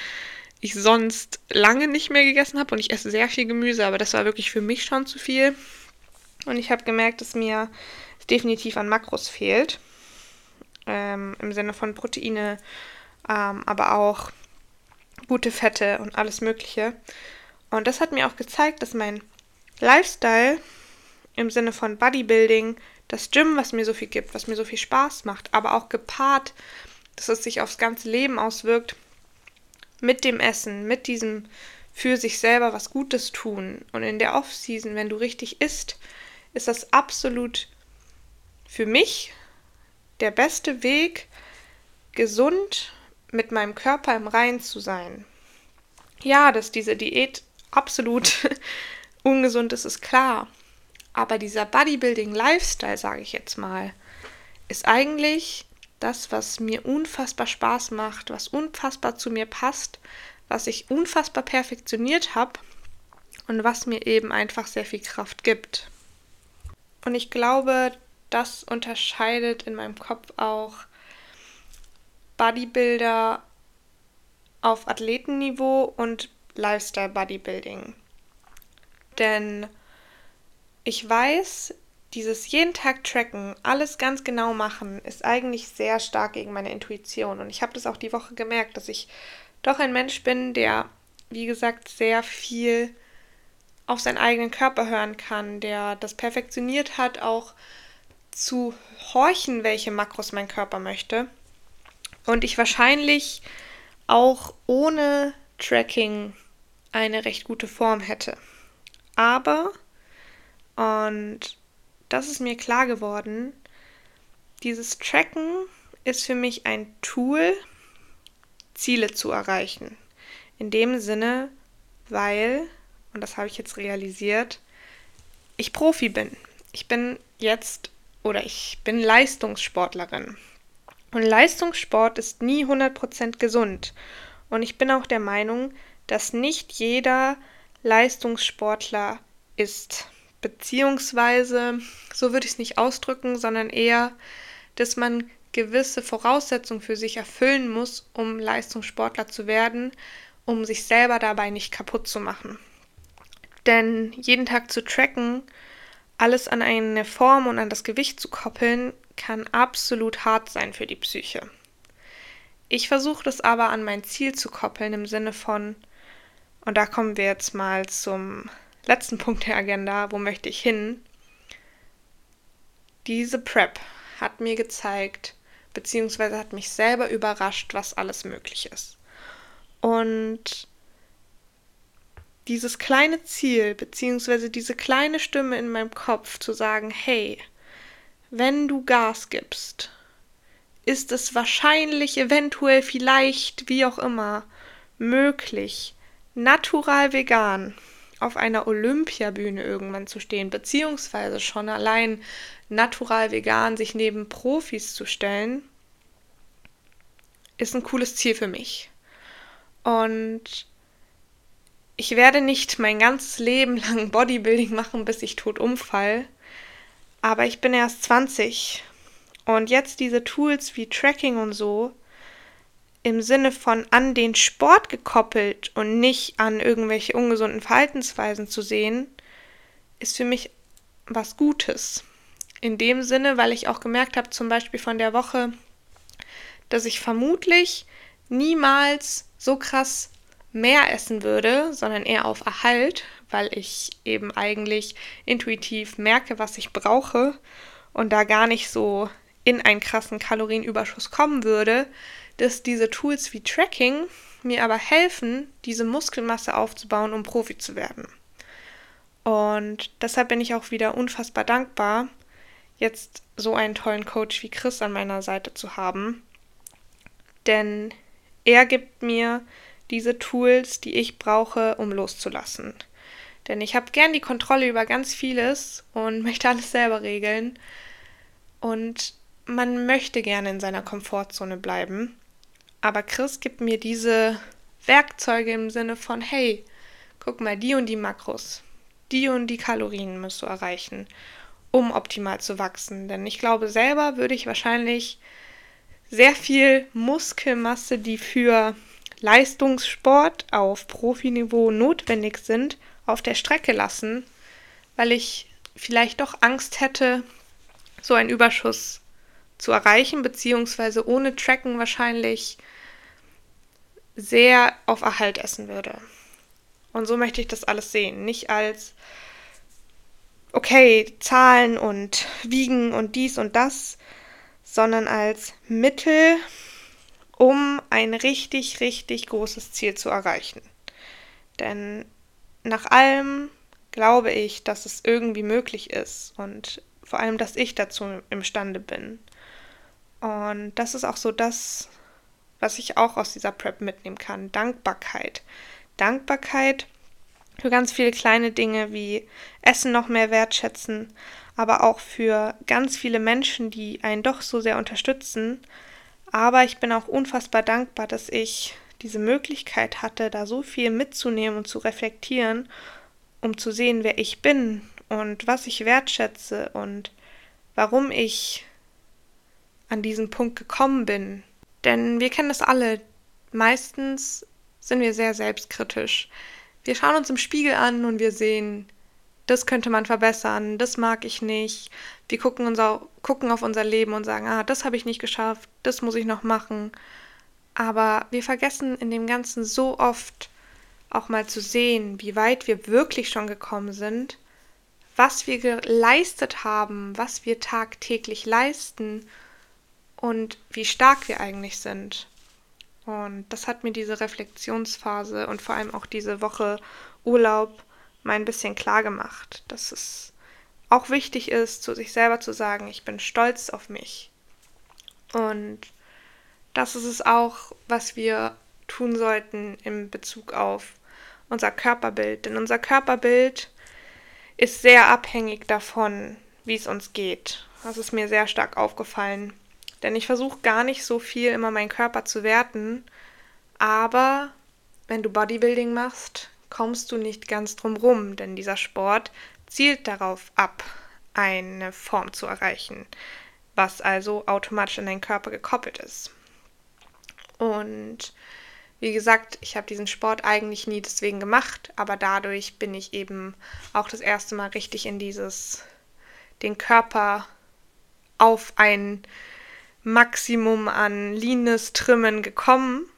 ich 0.61 0.75
sonst 0.75 1.41
lange 1.51 1.87
nicht 1.87 2.11
mehr 2.11 2.25
gegessen 2.25 2.59
habe. 2.59 2.75
Und 2.75 2.81
ich 2.81 2.93
esse 2.93 3.11
sehr 3.11 3.29
viel 3.29 3.47
Gemüse, 3.47 3.87
aber 3.87 3.99
das 3.99 4.15
war 4.15 4.25
wirklich 4.25 4.51
für 4.51 4.61
mich 4.61 4.85
schon 4.85 5.07
zu 5.07 5.19
viel. 5.19 5.55
Und 6.47 6.57
ich 6.57 6.71
habe 6.71 6.85
gemerkt, 6.85 7.21
dass 7.21 7.35
mir 7.35 7.71
definitiv 8.29 8.77
an 8.77 8.89
Makros 8.89 9.29
fehlt. 9.29 9.79
Ähm, 10.87 11.37
Im 11.41 11.53
Sinne 11.53 11.75
von 11.75 11.95
Proteine, 11.95 12.59
ähm, 13.29 13.63
aber 13.67 13.95
auch 13.95 14.31
gute 15.29 15.51
Fette 15.51 15.99
und 15.99 16.17
alles 16.17 16.41
Mögliche. 16.41 16.95
Und 17.71 17.87
das 17.87 18.01
hat 18.01 18.13
mir 18.13 18.27
auch 18.27 18.37
gezeigt, 18.37 18.83
dass 18.83 18.95
mein 18.95 19.23
Lifestyle 19.81 20.59
im 21.37 21.51
Sinne 21.51 21.73
von 21.73 21.99
Bodybuilding, 21.99 22.77
das 23.09 23.31
Gym, 23.31 23.57
was 23.57 23.73
mir 23.73 23.85
so 23.85 23.95
viel 23.95 24.09
gibt, 24.09 24.35
was 24.35 24.47
mir 24.47 24.57
so 24.57 24.65
viel 24.65 24.79
Spaß 24.79 25.25
macht, 25.25 25.53
aber 25.53 25.75
auch 25.75 25.89
gepaart, 25.89 26.53
dass 27.17 27.29
es 27.29 27.43
sich 27.43 27.61
aufs 27.61 27.79
ganze 27.79 28.11
Leben 28.11 28.39
auswirkt, 28.39 28.95
mit 30.01 30.25
dem 30.25 30.39
Essen, 30.39 30.87
mit 30.87 31.07
diesem 31.07 31.49
für 31.93 32.17
sich 32.17 32.39
selber 32.39 32.73
was 32.73 32.91
Gutes 32.91 33.33
tun. 33.33 33.85
Und 33.91 34.05
in 34.05 34.21
der 34.21 34.37
Off-Season, 34.37 34.95
wenn 34.95 35.09
du 35.09 35.17
richtig 35.17 35.61
isst, 35.61 35.99
ist 36.55 36.69
das 36.69 36.93
absolut 36.93 37.67
für 38.69 38.87
mich 38.87 39.33
der 40.21 40.31
beste 40.31 40.83
Weg, 40.83 41.27
gesund 42.13 42.93
mit 43.31 43.53
meinem 43.53 43.75
Körper 43.75 44.15
im 44.17 44.29
Rein 44.29 44.61
zu 44.61 44.81
sein. 44.81 45.25
Ja, 46.23 46.53
dass 46.53 46.73
diese 46.73 46.97
Diät 46.97 47.43
absolut 47.71 48.49
ungesund 49.23 49.73
ist, 49.73 49.85
ist 49.85 50.01
klar. 50.01 50.49
Aber 51.13 51.39
dieser 51.39 51.65
Bodybuilding-Lifestyle, 51.65 52.97
sage 52.97 53.23
ich 53.23 53.33
jetzt 53.33 53.59
mal, 53.59 53.93
ist 54.69 54.87
eigentlich 54.87 55.67
das, 56.01 56.31
was 56.31 56.61
mir 56.61 56.87
unfassbar 56.87 57.47
Spaß 57.47 57.91
macht, 57.91 58.31
was 58.31 58.49
unfassbar 58.49 59.17
zu 59.17 59.31
mir 59.31 59.47
passt, 59.47 59.99
was 60.49 60.67
ich 60.67 60.91
unfassbar 60.91 61.43
perfektioniert 61.43 62.35
habe 62.35 62.61
und 63.49 63.65
was 63.65 63.87
mir 63.87 64.07
eben 64.07 64.33
einfach 64.33 64.67
sehr 64.67 64.85
viel 64.85 65.01
Kraft 65.01 65.43
gibt. 65.43 65.91
Und 67.05 67.15
ich 67.15 67.31
glaube, 67.31 67.93
das 68.31 68.63
unterscheidet 68.65 69.65
in 69.65 69.75
meinem 69.75 69.99
Kopf 69.99 70.29
auch 70.37 70.75
Bodybuilder 72.37 73.43
auf 74.61 74.89
Athletenniveau 74.89 75.93
und 75.97 76.29
Lifestyle 76.55 77.09
Bodybuilding. 77.09 77.95
Denn 79.19 79.67
ich 80.85 81.09
weiß, 81.09 81.75
dieses 82.15 82.51
jeden 82.51 82.73
Tag 82.73 83.05
tracken, 83.05 83.55
alles 83.63 83.99
ganz 83.99 84.25
genau 84.25 84.55
machen, 84.55 85.01
ist 85.05 85.25
eigentlich 85.25 85.69
sehr 85.69 86.01
stark 86.01 86.33
gegen 86.35 86.53
meine 86.53 86.73
Intuition. 86.73 87.41
Und 87.41 87.51
ich 87.51 87.63
habe 87.63 87.75
das 87.75 87.87
auch 87.87 87.97
die 87.97 88.13
Woche 88.13 88.35
gemerkt, 88.35 88.77
dass 88.77 88.89
ich 88.89 89.09
doch 89.63 89.79
ein 89.79 89.93
Mensch 89.93 90.23
bin, 90.23 90.55
der, 90.55 90.89
wie 91.31 91.47
gesagt, 91.47 91.89
sehr 91.89 92.23
viel 92.23 92.95
auf 93.87 94.01
seinen 94.01 94.19
eigenen 94.19 94.51
Körper 94.51 94.89
hören 94.89 95.17
kann, 95.17 95.61
der 95.61 95.97
das 95.97 96.15
perfektioniert 96.15 96.99
hat, 96.99 97.21
auch 97.21 97.55
zu 98.31 98.75
horchen, 99.13 99.65
welche 99.65 99.91
Makros 99.91 100.33
mein 100.33 100.49
Körper 100.49 100.79
möchte. 100.79 101.27
Und 102.27 102.45
ich 102.45 102.59
wahrscheinlich 102.59 103.43
auch 104.07 104.55
ohne 104.67 105.35
Tracking 105.59 106.35
eine 106.93 107.25
recht 107.25 107.45
gute 107.45 107.67
Form 107.67 108.01
hätte. 108.01 108.37
Aber, 109.17 109.73
und 110.79 111.41
das 112.09 112.29
ist 112.29 112.41
mir 112.41 112.57
klar 112.57 112.87
geworden, 112.87 113.53
dieses 114.63 114.97
Tracken 114.99 115.67
ist 116.05 116.25
für 116.25 116.37
mich 116.37 116.67
ein 116.67 116.95
Tool, 117.03 117.53
Ziele 118.75 119.09
zu 119.09 119.33
erreichen. 119.33 119.99
In 120.57 120.71
dem 120.71 121.01
Sinne, 121.01 121.51
weil, 122.09 122.63
und 123.13 123.23
das 123.23 123.37
habe 123.37 123.49
ich 123.49 123.59
jetzt 123.59 123.77
realisiert, 123.77 124.61
ich 125.57 125.73
Profi 125.73 126.09
bin. 126.11 126.31
Ich 126.71 126.87
bin 126.87 127.19
jetzt 127.39 127.91
oder 128.23 128.45
ich 128.45 128.79
bin 128.85 129.01
Leistungssportlerin. 129.01 130.37
Und 131.11 131.23
Leistungssport 131.23 132.19
ist 132.19 132.41
nie 132.41 132.65
100% 132.65 133.39
gesund. 133.39 133.95
Und 134.49 134.63
ich 134.63 134.79
bin 134.79 134.93
auch 134.93 135.07
der 135.07 135.19
Meinung, 135.19 135.73
dass 136.07 136.33
nicht 136.33 136.71
jeder 136.75 137.37
Leistungssportler 137.83 139.19
ist. 139.57 140.07
Beziehungsweise, 140.41 141.81
so 142.15 142.33
würde 142.33 142.47
ich 142.47 142.53
es 142.53 142.59
nicht 142.59 142.79
ausdrücken, 142.79 143.37
sondern 143.37 143.71
eher, 143.71 144.13
dass 144.77 144.97
man 144.97 145.29
gewisse 145.53 146.03
Voraussetzungen 146.03 146.81
für 146.81 146.97
sich 146.97 147.17
erfüllen 147.17 147.69
muss, 147.69 148.09
um 148.13 148.39
Leistungssportler 148.39 149.27
zu 149.27 149.47
werden, 149.47 149.93
um 150.45 150.65
sich 150.65 150.85
selber 150.85 151.19
dabei 151.19 151.51
nicht 151.51 151.73
kaputt 151.73 152.07
zu 152.07 152.21
machen. 152.21 152.59
Denn 153.67 154.13
jeden 154.13 154.47
Tag 154.47 154.71
zu 154.71 154.85
tracken, 154.85 155.43
alles 156.17 156.49
an 156.49 156.63
eine 156.63 157.05
Form 157.05 157.47
und 157.47 157.59
an 157.59 157.69
das 157.69 157.85
Gewicht 157.85 158.21
zu 158.21 158.29
koppeln, 158.29 158.93
kann 159.17 159.47
absolut 159.49 160.25
hart 160.25 160.49
sein 160.49 160.73
für 160.73 160.87
die 160.87 160.97
Psyche. 160.97 161.51
Ich 162.69 162.89
versuche 162.89 163.25
das 163.25 163.41
aber 163.41 163.71
an 163.71 163.83
mein 163.83 164.05
Ziel 164.05 164.35
zu 164.35 164.51
koppeln 164.51 164.93
im 164.93 165.07
Sinne 165.07 165.33
von, 165.33 165.75
und 166.61 166.77
da 166.77 166.87
kommen 166.87 167.17
wir 167.17 167.25
jetzt 167.25 167.55
mal 167.55 167.87
zum 167.87 168.49
letzten 168.89 169.19
Punkt 169.19 169.47
der 169.47 169.57
Agenda, 169.57 170.11
wo 170.11 170.19
möchte 170.19 170.49
ich 170.49 170.61
hin? 170.61 171.05
Diese 173.07 173.39
Prep 173.39 173.79
hat 174.19 174.41
mir 174.41 174.57
gezeigt, 174.57 175.35
beziehungsweise 175.75 176.39
hat 176.39 176.53
mich 176.53 176.71
selber 176.71 177.11
überrascht, 177.11 177.75
was 177.75 177.95
alles 177.95 178.25
möglich 178.25 178.71
ist. 178.73 178.97
Und 179.81 180.67
dieses 182.49 182.79
kleine 182.79 183.23
Ziel, 183.25 183.75
beziehungsweise 183.75 184.49
diese 184.49 184.75
kleine 184.75 185.21
Stimme 185.21 185.59
in 185.59 185.69
meinem 185.69 185.91
Kopf 185.91 186.39
zu 186.39 186.55
sagen, 186.55 186.91
hey, 186.91 187.39
wenn 188.31 188.69
du 188.69 188.85
Gas 188.85 189.29
gibst, 189.29 189.91
ist 190.87 191.13
es 191.13 191.35
wahrscheinlich, 191.35 192.17
eventuell, 192.17 192.83
vielleicht, 192.83 193.69
wie 193.69 193.85
auch 193.85 193.99
immer, 193.99 194.45
möglich, 194.97 195.95
natural 196.35 197.13
vegan 197.13 197.75
auf 198.21 198.37
einer 198.37 198.67
Olympiabühne 198.67 199.63
irgendwann 199.63 200.07
zu 200.07 200.21
stehen, 200.21 200.51
beziehungsweise 200.51 201.41
schon 201.41 201.69
allein 201.69 202.23
natural 202.69 203.31
vegan 203.31 203.77
sich 203.77 203.95
neben 203.95 204.29
Profis 204.29 204.95
zu 204.95 205.07
stellen, 205.07 205.63
ist 207.57 207.75
ein 207.75 207.83
cooles 207.83 208.17
Ziel 208.17 208.35
für 208.35 208.49
mich. 208.49 208.91
Und 209.85 210.67
ich 211.97 212.15
werde 212.15 212.41
nicht 212.41 212.79
mein 212.79 212.99
ganzes 212.99 213.39
Leben 213.39 213.77
lang 213.89 214.11
Bodybuilding 214.11 214.75
machen, 214.75 215.05
bis 215.05 215.23
ich 215.23 215.37
tot 215.37 215.59
umfall. 215.59 216.27
Aber 217.21 217.47
ich 217.47 217.61
bin 217.61 217.75
erst 217.75 218.05
20. 218.05 218.85
Und 219.45 219.71
jetzt 219.71 220.01
diese 220.01 220.25
Tools 220.25 220.77
wie 220.77 220.89
Tracking 220.89 221.37
und 221.37 221.53
so 221.53 221.93
im 223.09 223.23
Sinne 223.23 223.53
von 223.53 223.87
an 223.91 224.15
den 224.15 224.35
Sport 224.35 224.91
gekoppelt 224.91 225.73
und 225.75 225.99
nicht 225.99 226.39
an 226.39 226.61
irgendwelche 226.61 227.15
ungesunden 227.15 227.63
Verhaltensweisen 227.63 228.49
zu 228.49 228.61
sehen, 228.61 229.07
ist 229.99 230.17
für 230.17 230.25
mich 230.25 230.51
was 231.07 231.37
Gutes. 231.37 232.05
In 232.61 232.77
dem 232.77 233.03
Sinne, 233.03 233.37
weil 233.37 233.53
ich 233.53 233.67
auch 233.67 233.81
gemerkt 233.81 234.17
habe, 234.17 234.31
zum 234.31 234.49
Beispiel 234.49 234.79
von 234.79 234.99
der 234.99 235.15
Woche, 235.15 235.53
dass 236.69 236.85
ich 236.85 237.01
vermutlich 237.01 237.87
niemals 238.29 239.27
so 239.39 239.57
krass 239.57 240.11
mehr 240.53 240.93
essen 240.93 241.23
würde, 241.23 241.73
sondern 241.73 242.03
eher 242.03 242.27
auf 242.27 242.45
Erhalt, 242.45 243.05
weil 243.31 243.49
ich 243.53 243.91
eben 244.05 244.33
eigentlich 244.33 244.95
intuitiv 245.25 245.97
merke, 245.97 246.39
was 246.39 246.59
ich 246.59 246.73
brauche 246.73 247.39
und 247.93 248.11
da 248.11 248.25
gar 248.25 248.47
nicht 248.47 248.69
so 248.69 249.09
in 249.45 249.63
einen 249.63 249.81
krassen 249.81 250.19
Kalorienüberschuss 250.19 251.11
kommen 251.11 251.45
würde, 251.45 251.87
dass 252.39 252.63
diese 252.63 252.91
Tools 252.91 253.33
wie 253.33 253.43
Tracking 253.43 254.09
mir 254.43 254.65
aber 254.65 254.79
helfen, 254.79 255.53
diese 255.65 255.85
Muskelmasse 255.85 256.57
aufzubauen, 256.57 257.13
um 257.13 257.23
Profi 257.23 257.59
zu 257.59 257.77
werden. 257.77 258.09
Und 259.25 259.91
deshalb 260.01 260.29
bin 260.29 260.41
ich 260.41 260.55
auch 260.55 260.71
wieder 260.71 260.97
unfassbar 260.97 261.45
dankbar, 261.45 262.09
jetzt 262.79 263.23
so 263.37 263.55
einen 263.55 263.75
tollen 263.75 264.05
Coach 264.05 264.43
wie 264.43 264.49
Chris 264.49 264.81
an 264.81 264.93
meiner 264.93 265.21
Seite 265.21 265.53
zu 265.53 265.77
haben. 265.77 266.23
Denn 267.47 267.93
er 268.45 268.67
gibt 268.67 269.03
mir 269.03 269.43
diese 269.91 270.19
Tools, 270.19 270.81
die 270.81 270.95
ich 270.95 271.19
brauche, 271.19 271.75
um 271.77 271.93
loszulassen. 271.93 272.75
Denn 273.49 273.61
ich 273.61 273.75
habe 273.75 273.91
gern 273.93 274.13
die 274.13 274.21
Kontrolle 274.21 274.69
über 274.69 274.87
ganz 274.87 275.15
vieles 275.15 275.85
und 275.93 276.23
möchte 276.23 276.49
alles 276.49 276.71
selber 276.71 277.03
regeln. 277.03 277.59
Und 278.61 279.15
man 279.47 279.87
möchte 279.87 280.23
gerne 280.23 280.51
in 280.51 280.61
seiner 280.61 280.83
Komfortzone 280.83 281.57
bleiben. 281.57 282.18
Aber 282.81 283.03
Chris 283.03 283.41
gibt 283.41 283.61
mir 283.61 283.79
diese 283.79 284.41
Werkzeuge 284.87 285.53
im 285.53 285.71
Sinne 285.71 285.97
von, 285.97 286.21
hey, 286.21 286.65
guck 287.19 287.41
mal, 287.41 287.57
die 287.57 287.75
und 287.75 287.87
die 287.87 287.97
Makros, 287.97 288.63
die 289.11 289.29
und 289.29 289.49
die 289.49 289.57
Kalorien 289.57 290.21
musst 290.21 290.43
du 290.43 290.47
erreichen, 290.47 291.07
um 291.71 291.91
optimal 291.91 292.41
zu 292.41 292.59
wachsen. 292.59 293.09
Denn 293.09 293.27
ich 293.27 293.39
glaube, 293.39 293.69
selber 293.69 294.17
würde 294.17 294.35
ich 294.35 294.47
wahrscheinlich 294.47 295.19
sehr 296.11 296.35
viel 296.35 296.87
Muskelmasse, 296.93 297.99
die 297.99 298.17
für 298.17 298.75
Leistungssport 299.21 300.47
auf 300.53 300.87
Profiniveau 300.87 301.71
notwendig 301.71 302.39
sind, 302.39 302.79
auf 303.07 303.23
der 303.23 303.35
Strecke 303.35 303.73
lassen, 303.73 304.25
weil 304.97 305.13
ich 305.13 305.51
vielleicht 305.77 306.21
doch 306.21 306.39
Angst 306.41 306.81
hätte, 306.81 307.23
so 308.01 308.15
einen 308.15 308.31
Überschuss 308.31 309.01
zu 309.59 309.73
erreichen, 309.73 310.23
beziehungsweise 310.23 311.07
ohne 311.07 311.35
Tracken 311.35 311.79
wahrscheinlich 311.79 312.59
sehr 314.19 314.75
auf 314.87 315.03
Erhalt 315.03 315.39
essen 315.39 315.69
würde. 315.69 315.97
Und 316.93 317.07
so 317.07 317.17
möchte 317.17 317.41
ich 317.41 317.47
das 317.47 317.65
alles 317.65 317.93
sehen. 317.93 318.25
Nicht 318.25 318.51
als, 318.51 318.95
okay, 320.53 321.15
Zahlen 321.21 321.79
und 321.79 322.27
Wiegen 322.43 322.93
und 322.93 323.15
dies 323.15 323.39
und 323.39 323.55
das, 323.55 323.97
sondern 324.65 325.07
als 325.07 325.55
Mittel, 325.69 326.37
um 327.37 327.81
ein 327.91 328.13
richtig, 328.13 328.81
richtig 328.81 329.27
großes 329.29 329.73
Ziel 329.73 329.95
zu 329.95 330.09
erreichen. 330.09 330.63
Denn 331.61 332.05
nach 332.65 332.87
allem 332.87 333.51
glaube 333.93 334.33
ich, 334.33 334.65
dass 334.65 334.85
es 334.85 335.03
irgendwie 335.05 335.45
möglich 335.45 335.91
ist 335.91 336.35
und 336.37 336.83
vor 337.05 337.21
allem, 337.21 337.39
dass 337.39 337.55
ich 337.55 337.77
dazu 337.77 338.21
imstande 338.31 338.81
bin. 338.81 339.21
Und 340.21 340.73
das 340.75 340.97
ist 340.97 341.05
auch 341.05 341.17
so 341.17 341.31
das, 341.31 341.89
was 342.61 342.79
ich 342.79 342.97
auch 342.97 343.17
aus 343.17 343.33
dieser 343.33 343.53
Prep 343.53 343.81
mitnehmen 343.81 344.19
kann. 344.19 344.53
Dankbarkeit. 344.53 345.43
Dankbarkeit 345.97 346.87
für 347.61 347.71
ganz 347.71 347.93
viele 347.93 348.13
kleine 348.13 348.53
Dinge 348.53 348.93
wie 348.93 349.27
Essen 349.63 349.93
noch 349.93 350.09
mehr 350.09 350.31
wertschätzen, 350.31 351.13
aber 351.57 351.83
auch 351.83 351.99
für 351.99 352.55
ganz 352.67 352.97
viele 352.97 353.19
Menschen, 353.19 353.71
die 353.71 354.03
einen 354.03 354.23
doch 354.23 354.43
so 354.43 354.61
sehr 354.61 354.79
unterstützen. 354.79 355.61
Aber 356.31 356.65
ich 356.65 356.79
bin 356.79 356.93
auch 356.93 357.09
unfassbar 357.09 357.63
dankbar, 357.63 358.07
dass 358.07 358.29
ich 358.29 358.75
diese 359.03 359.19
Möglichkeit 359.19 360.03
hatte, 360.03 360.31
da 360.31 360.47
so 360.47 360.63
viel 360.63 360.91
mitzunehmen 360.91 361.59
und 361.59 361.69
zu 361.69 361.79
reflektieren, 361.79 362.69
um 363.41 363.57
zu 363.57 363.73
sehen, 363.73 364.05
wer 364.05 364.19
ich 364.19 364.41
bin 364.43 364.83
und 365.09 365.47
was 365.47 365.67
ich 365.67 365.85
wertschätze 365.85 366.71
und 366.75 367.13
warum 367.75 368.11
ich 368.11 368.67
an 369.89 370.03
diesen 370.03 370.31
Punkt 370.31 370.57
gekommen 370.57 371.07
bin. 371.07 371.43
Denn 371.89 372.21
wir 372.21 372.29
kennen 372.29 372.51
das 372.51 372.61
alle. 372.61 373.01
Meistens 373.51 374.47
sind 374.79 375.01
wir 375.01 375.15
sehr 375.15 375.33
selbstkritisch. 375.33 376.29
Wir 376.85 376.95
schauen 376.95 377.17
uns 377.17 377.31
im 377.31 377.39
Spiegel 377.39 377.73
an 377.73 378.05
und 378.05 378.19
wir 378.19 378.31
sehen, 378.31 378.87
das 379.47 379.65
könnte 379.65 379.89
man 379.89 380.05
verbessern, 380.05 380.77
das 380.77 380.99
mag 380.99 381.25
ich 381.25 381.41
nicht. 381.41 381.91
Wir 382.29 382.37
gucken, 382.37 382.67
unser, 382.67 383.09
gucken 383.23 383.51
auf 383.51 383.63
unser 383.63 383.85
Leben 383.85 384.13
und 384.13 384.25
sagen, 384.25 384.47
ah, 384.47 384.65
das 384.65 384.85
habe 384.85 384.97
ich 384.97 385.07
nicht 385.07 385.19
geschafft, 385.19 385.71
das 385.83 386.03
muss 386.03 386.15
ich 386.15 386.27
noch 386.27 386.43
machen. 386.43 386.93
Aber 387.73 388.27
wir 388.31 388.43
vergessen 388.43 388.99
in 388.99 389.11
dem 389.11 389.27
Ganzen 389.27 389.65
so 389.65 389.99
oft 389.99 390.51
auch 391.09 391.31
mal 391.31 391.47
zu 391.47 391.63
sehen, 391.63 392.21
wie 392.21 392.37
weit 392.37 392.67
wir 392.67 392.87
wirklich 392.87 393.31
schon 393.31 393.47
gekommen 393.47 393.95
sind, 393.95 394.37
was 395.17 395.47
wir 395.47 395.57
geleistet 395.59 396.65
haben, 396.65 397.17
was 397.17 397.47
wir 397.47 397.61
tagtäglich 397.61 398.45
leisten 398.45 399.25
und 400.21 400.59
wie 400.71 400.85
stark 400.85 401.29
wir 401.29 401.41
eigentlich 401.41 401.79
sind. 401.79 402.29
Und 403.07 403.47
das 403.49 403.67
hat 403.67 403.85
mir 403.85 403.93
diese 403.93 404.21
Reflexionsphase 404.21 405.47
und 405.47 405.63
vor 405.63 405.75
allem 405.75 405.95
auch 405.95 406.07
diese 406.07 406.41
Woche 406.41 406.79
Urlaub 407.25 407.83
mal 408.23 408.35
ein 408.35 408.45
bisschen 408.45 408.75
klar 408.75 409.03
gemacht, 409.03 409.63
dass 409.69 409.93
es 409.93 410.33
auch 410.91 411.09
wichtig 411.09 411.51
ist, 411.51 411.83
zu 411.83 411.95
sich 411.95 412.13
selber 412.13 412.41
zu 412.41 412.53
sagen, 412.53 412.89
ich 412.89 413.05
bin 413.05 413.21
stolz 413.21 413.71
auf 413.71 413.89
mich. 413.89 414.31
Und 415.33 415.81
das 416.75 416.97
ist 416.97 417.05
es 417.05 417.25
auch, 417.25 417.73
was 417.87 418.17
wir 418.17 418.57
tun 418.87 419.17
sollten 419.17 419.77
in 419.85 420.11
Bezug 420.11 420.53
auf 420.53 420.95
unser 421.49 421.71
Körperbild. 421.71 422.47
Denn 422.47 422.57
unser 422.57 422.79
Körperbild 422.79 423.71
ist 424.57 424.83
sehr 424.83 425.07
abhängig 425.07 425.67
davon, 425.67 426.37
wie 426.65 426.75
es 426.75 426.87
uns 426.87 427.13
geht. 427.13 427.67
Das 427.85 427.97
ist 427.97 428.13
mir 428.13 428.29
sehr 428.29 428.47
stark 428.47 428.77
aufgefallen. 428.77 429.53
Denn 430.03 430.15
ich 430.17 430.27
versuche 430.27 430.59
gar 430.63 430.85
nicht 430.85 431.05
so 431.05 431.19
viel 431.19 431.51
immer 431.51 431.71
meinen 431.71 431.89
Körper 431.89 432.25
zu 432.25 432.43
werten. 432.43 433.05
Aber 433.79 434.53
wenn 435.09 435.23
du 435.23 435.31
Bodybuilding 435.31 435.93
machst, 435.93 436.51
kommst 436.71 437.11
du 437.13 437.17
nicht 437.17 437.49
ganz 437.49 437.77
drum 437.77 437.97
rum, 437.97 438.37
denn 438.37 438.57
dieser 438.57 438.77
Sport 438.77 439.31
zielt 439.67 440.07
darauf 440.07 440.53
ab, 440.55 440.85
eine 441.35 441.93
Form 441.93 442.33
zu 442.33 442.47
erreichen, 442.47 443.07
was 443.75 444.01
also 444.01 444.47
automatisch 444.47 444.99
an 444.99 445.07
deinen 445.07 445.21
Körper 445.21 445.51
gekoppelt 445.51 445.99
ist. 445.99 446.33
Und 447.59 448.33
wie 449.01 449.13
gesagt, 449.13 449.59
ich 449.61 449.77
habe 449.77 449.87
diesen 449.87 450.09
Sport 450.09 450.45
eigentlich 450.45 450.87
nie 450.87 451.01
deswegen 451.01 451.39
gemacht, 451.39 451.93
aber 451.97 452.17
dadurch 452.17 452.79
bin 452.79 452.95
ich 452.95 453.15
eben 453.15 453.55
auch 453.93 454.09
das 454.09 454.21
erste 454.21 454.57
Mal 454.57 454.71
richtig 454.71 455.07
in 455.07 455.19
dieses, 455.19 455.85
den 456.63 456.77
Körper 456.77 457.47
auf 458.39 458.73
ein 458.77 459.23
Maximum 460.03 460.89
an 460.89 461.35
Leanness 461.35 461.93
trimmen 461.93 462.43
gekommen, 462.43 463.09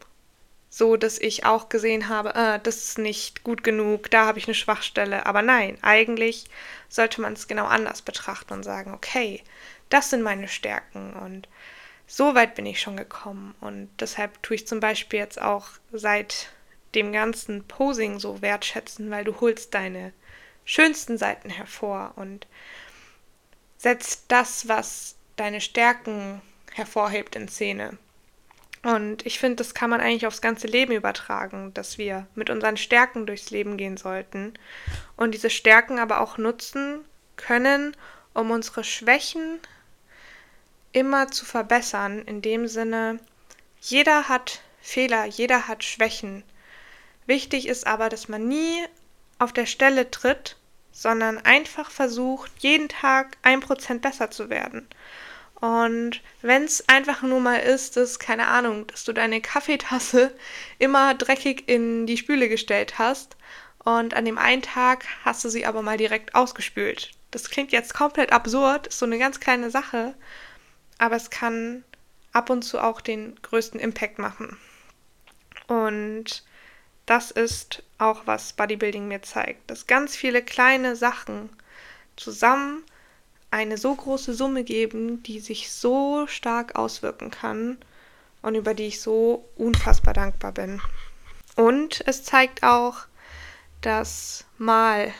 so 0.68 0.96
dass 0.96 1.18
ich 1.18 1.44
auch 1.44 1.68
gesehen 1.68 2.08
habe, 2.08 2.34
äh, 2.34 2.60
das 2.62 2.76
ist 2.76 2.98
nicht 2.98 3.42
gut 3.42 3.64
genug, 3.64 4.10
da 4.10 4.26
habe 4.26 4.38
ich 4.38 4.46
eine 4.46 4.54
Schwachstelle. 4.54 5.26
Aber 5.26 5.42
nein, 5.42 5.78
eigentlich 5.82 6.46
sollte 6.88 7.20
man 7.20 7.32
es 7.34 7.48
genau 7.48 7.66
anders 7.66 8.02
betrachten 8.02 8.52
und 8.52 8.62
sagen, 8.62 8.94
okay, 8.94 9.42
das 9.88 10.10
sind 10.10 10.22
meine 10.22 10.48
Stärken 10.48 11.12
und 11.14 11.48
so 12.06 12.34
weit 12.34 12.56
bin 12.56 12.66
ich 12.66 12.80
schon 12.80 12.96
gekommen. 12.96 13.54
Und 13.60 13.88
deshalb 14.00 14.42
tue 14.42 14.56
ich 14.56 14.66
zum 14.66 14.80
Beispiel 14.80 15.20
jetzt 15.20 15.40
auch 15.40 15.68
seit 15.92 16.48
dem 16.94 17.12
ganzen 17.12 17.64
Posing 17.68 18.18
so 18.18 18.42
wertschätzen, 18.42 19.10
weil 19.10 19.24
du 19.24 19.40
holst 19.40 19.74
deine 19.74 20.12
schönsten 20.64 21.18
Seiten 21.18 21.50
hervor 21.50 22.12
und 22.16 22.46
setzt 23.78 24.24
das, 24.28 24.68
was 24.68 25.16
deine 25.36 25.60
Stärken 25.60 26.42
hervorhebt 26.72 27.36
in 27.36 27.48
Szene. 27.48 27.98
Und 28.82 29.26
ich 29.26 29.38
finde, 29.38 29.56
das 29.56 29.74
kann 29.74 29.90
man 29.90 30.00
eigentlich 30.00 30.26
aufs 30.26 30.40
ganze 30.40 30.66
Leben 30.66 30.92
übertragen, 30.92 31.74
dass 31.74 31.98
wir 31.98 32.26
mit 32.34 32.48
unseren 32.48 32.78
Stärken 32.78 33.26
durchs 33.26 33.50
Leben 33.50 33.76
gehen 33.76 33.98
sollten 33.98 34.54
und 35.16 35.32
diese 35.32 35.50
Stärken 35.50 35.98
aber 35.98 36.20
auch 36.20 36.38
nutzen 36.38 37.04
können, 37.36 37.94
um 38.32 38.50
unsere 38.50 38.84
Schwächen 38.84 39.58
immer 40.92 41.30
zu 41.30 41.44
verbessern. 41.44 42.22
In 42.22 42.40
dem 42.40 42.66
Sinne, 42.68 43.20
jeder 43.80 44.28
hat 44.28 44.62
Fehler, 44.80 45.26
jeder 45.26 45.68
hat 45.68 45.84
Schwächen. 45.84 46.42
Wichtig 47.26 47.68
ist 47.68 47.86
aber, 47.86 48.08
dass 48.08 48.28
man 48.28 48.48
nie 48.48 48.82
auf 49.38 49.52
der 49.52 49.66
Stelle 49.66 50.10
tritt, 50.10 50.56
sondern 50.90 51.38
einfach 51.38 51.90
versucht, 51.90 52.50
jeden 52.58 52.88
Tag 52.88 53.36
ein 53.42 53.60
Prozent 53.60 54.02
besser 54.02 54.30
zu 54.30 54.48
werden. 54.50 54.88
Und 55.60 56.22
wenn 56.40 56.64
es 56.64 56.88
einfach 56.88 57.22
nur 57.22 57.40
mal 57.40 57.58
ist, 57.58 57.96
dass, 57.96 58.18
keine 58.18 58.48
Ahnung, 58.48 58.86
dass 58.86 59.04
du 59.04 59.12
deine 59.12 59.42
Kaffeetasse 59.42 60.34
immer 60.78 61.14
dreckig 61.14 61.68
in 61.68 62.06
die 62.06 62.16
Spüle 62.16 62.48
gestellt 62.48 62.98
hast 62.98 63.36
und 63.84 64.14
an 64.14 64.24
dem 64.24 64.38
einen 64.38 64.62
Tag 64.62 65.04
hast 65.24 65.44
du 65.44 65.50
sie 65.50 65.66
aber 65.66 65.82
mal 65.82 65.98
direkt 65.98 66.34
ausgespült. 66.34 67.10
Das 67.30 67.50
klingt 67.50 67.72
jetzt 67.72 67.94
komplett 67.94 68.32
absurd, 68.32 68.86
ist 68.88 68.98
so 68.98 69.06
eine 69.06 69.18
ganz 69.18 69.38
kleine 69.38 69.70
Sache, 69.70 70.14
aber 70.98 71.16
es 71.16 71.30
kann 71.30 71.84
ab 72.32 72.48
und 72.50 72.62
zu 72.62 72.80
auch 72.80 73.00
den 73.00 73.36
größten 73.42 73.80
Impact 73.80 74.18
machen. 74.18 74.56
Und 75.66 76.44
das 77.06 77.30
ist 77.30 77.82
auch, 77.98 78.26
was 78.26 78.54
Bodybuilding 78.54 79.08
mir 79.08 79.22
zeigt, 79.22 79.70
dass 79.70 79.86
ganz 79.86 80.16
viele 80.16 80.42
kleine 80.42 80.96
Sachen 80.96 81.50
zusammen 82.16 82.84
eine 83.50 83.78
so 83.78 83.94
große 83.94 84.34
Summe 84.34 84.64
geben, 84.64 85.22
die 85.22 85.40
sich 85.40 85.72
so 85.72 86.26
stark 86.26 86.76
auswirken 86.76 87.30
kann 87.30 87.78
und 88.42 88.54
über 88.54 88.74
die 88.74 88.86
ich 88.86 89.00
so 89.00 89.48
unfassbar 89.56 90.14
dankbar 90.14 90.52
bin. 90.52 90.80
Und 91.56 92.02
es 92.06 92.24
zeigt 92.24 92.62
auch, 92.62 93.06
dass 93.80 94.44
mal 94.58 95.12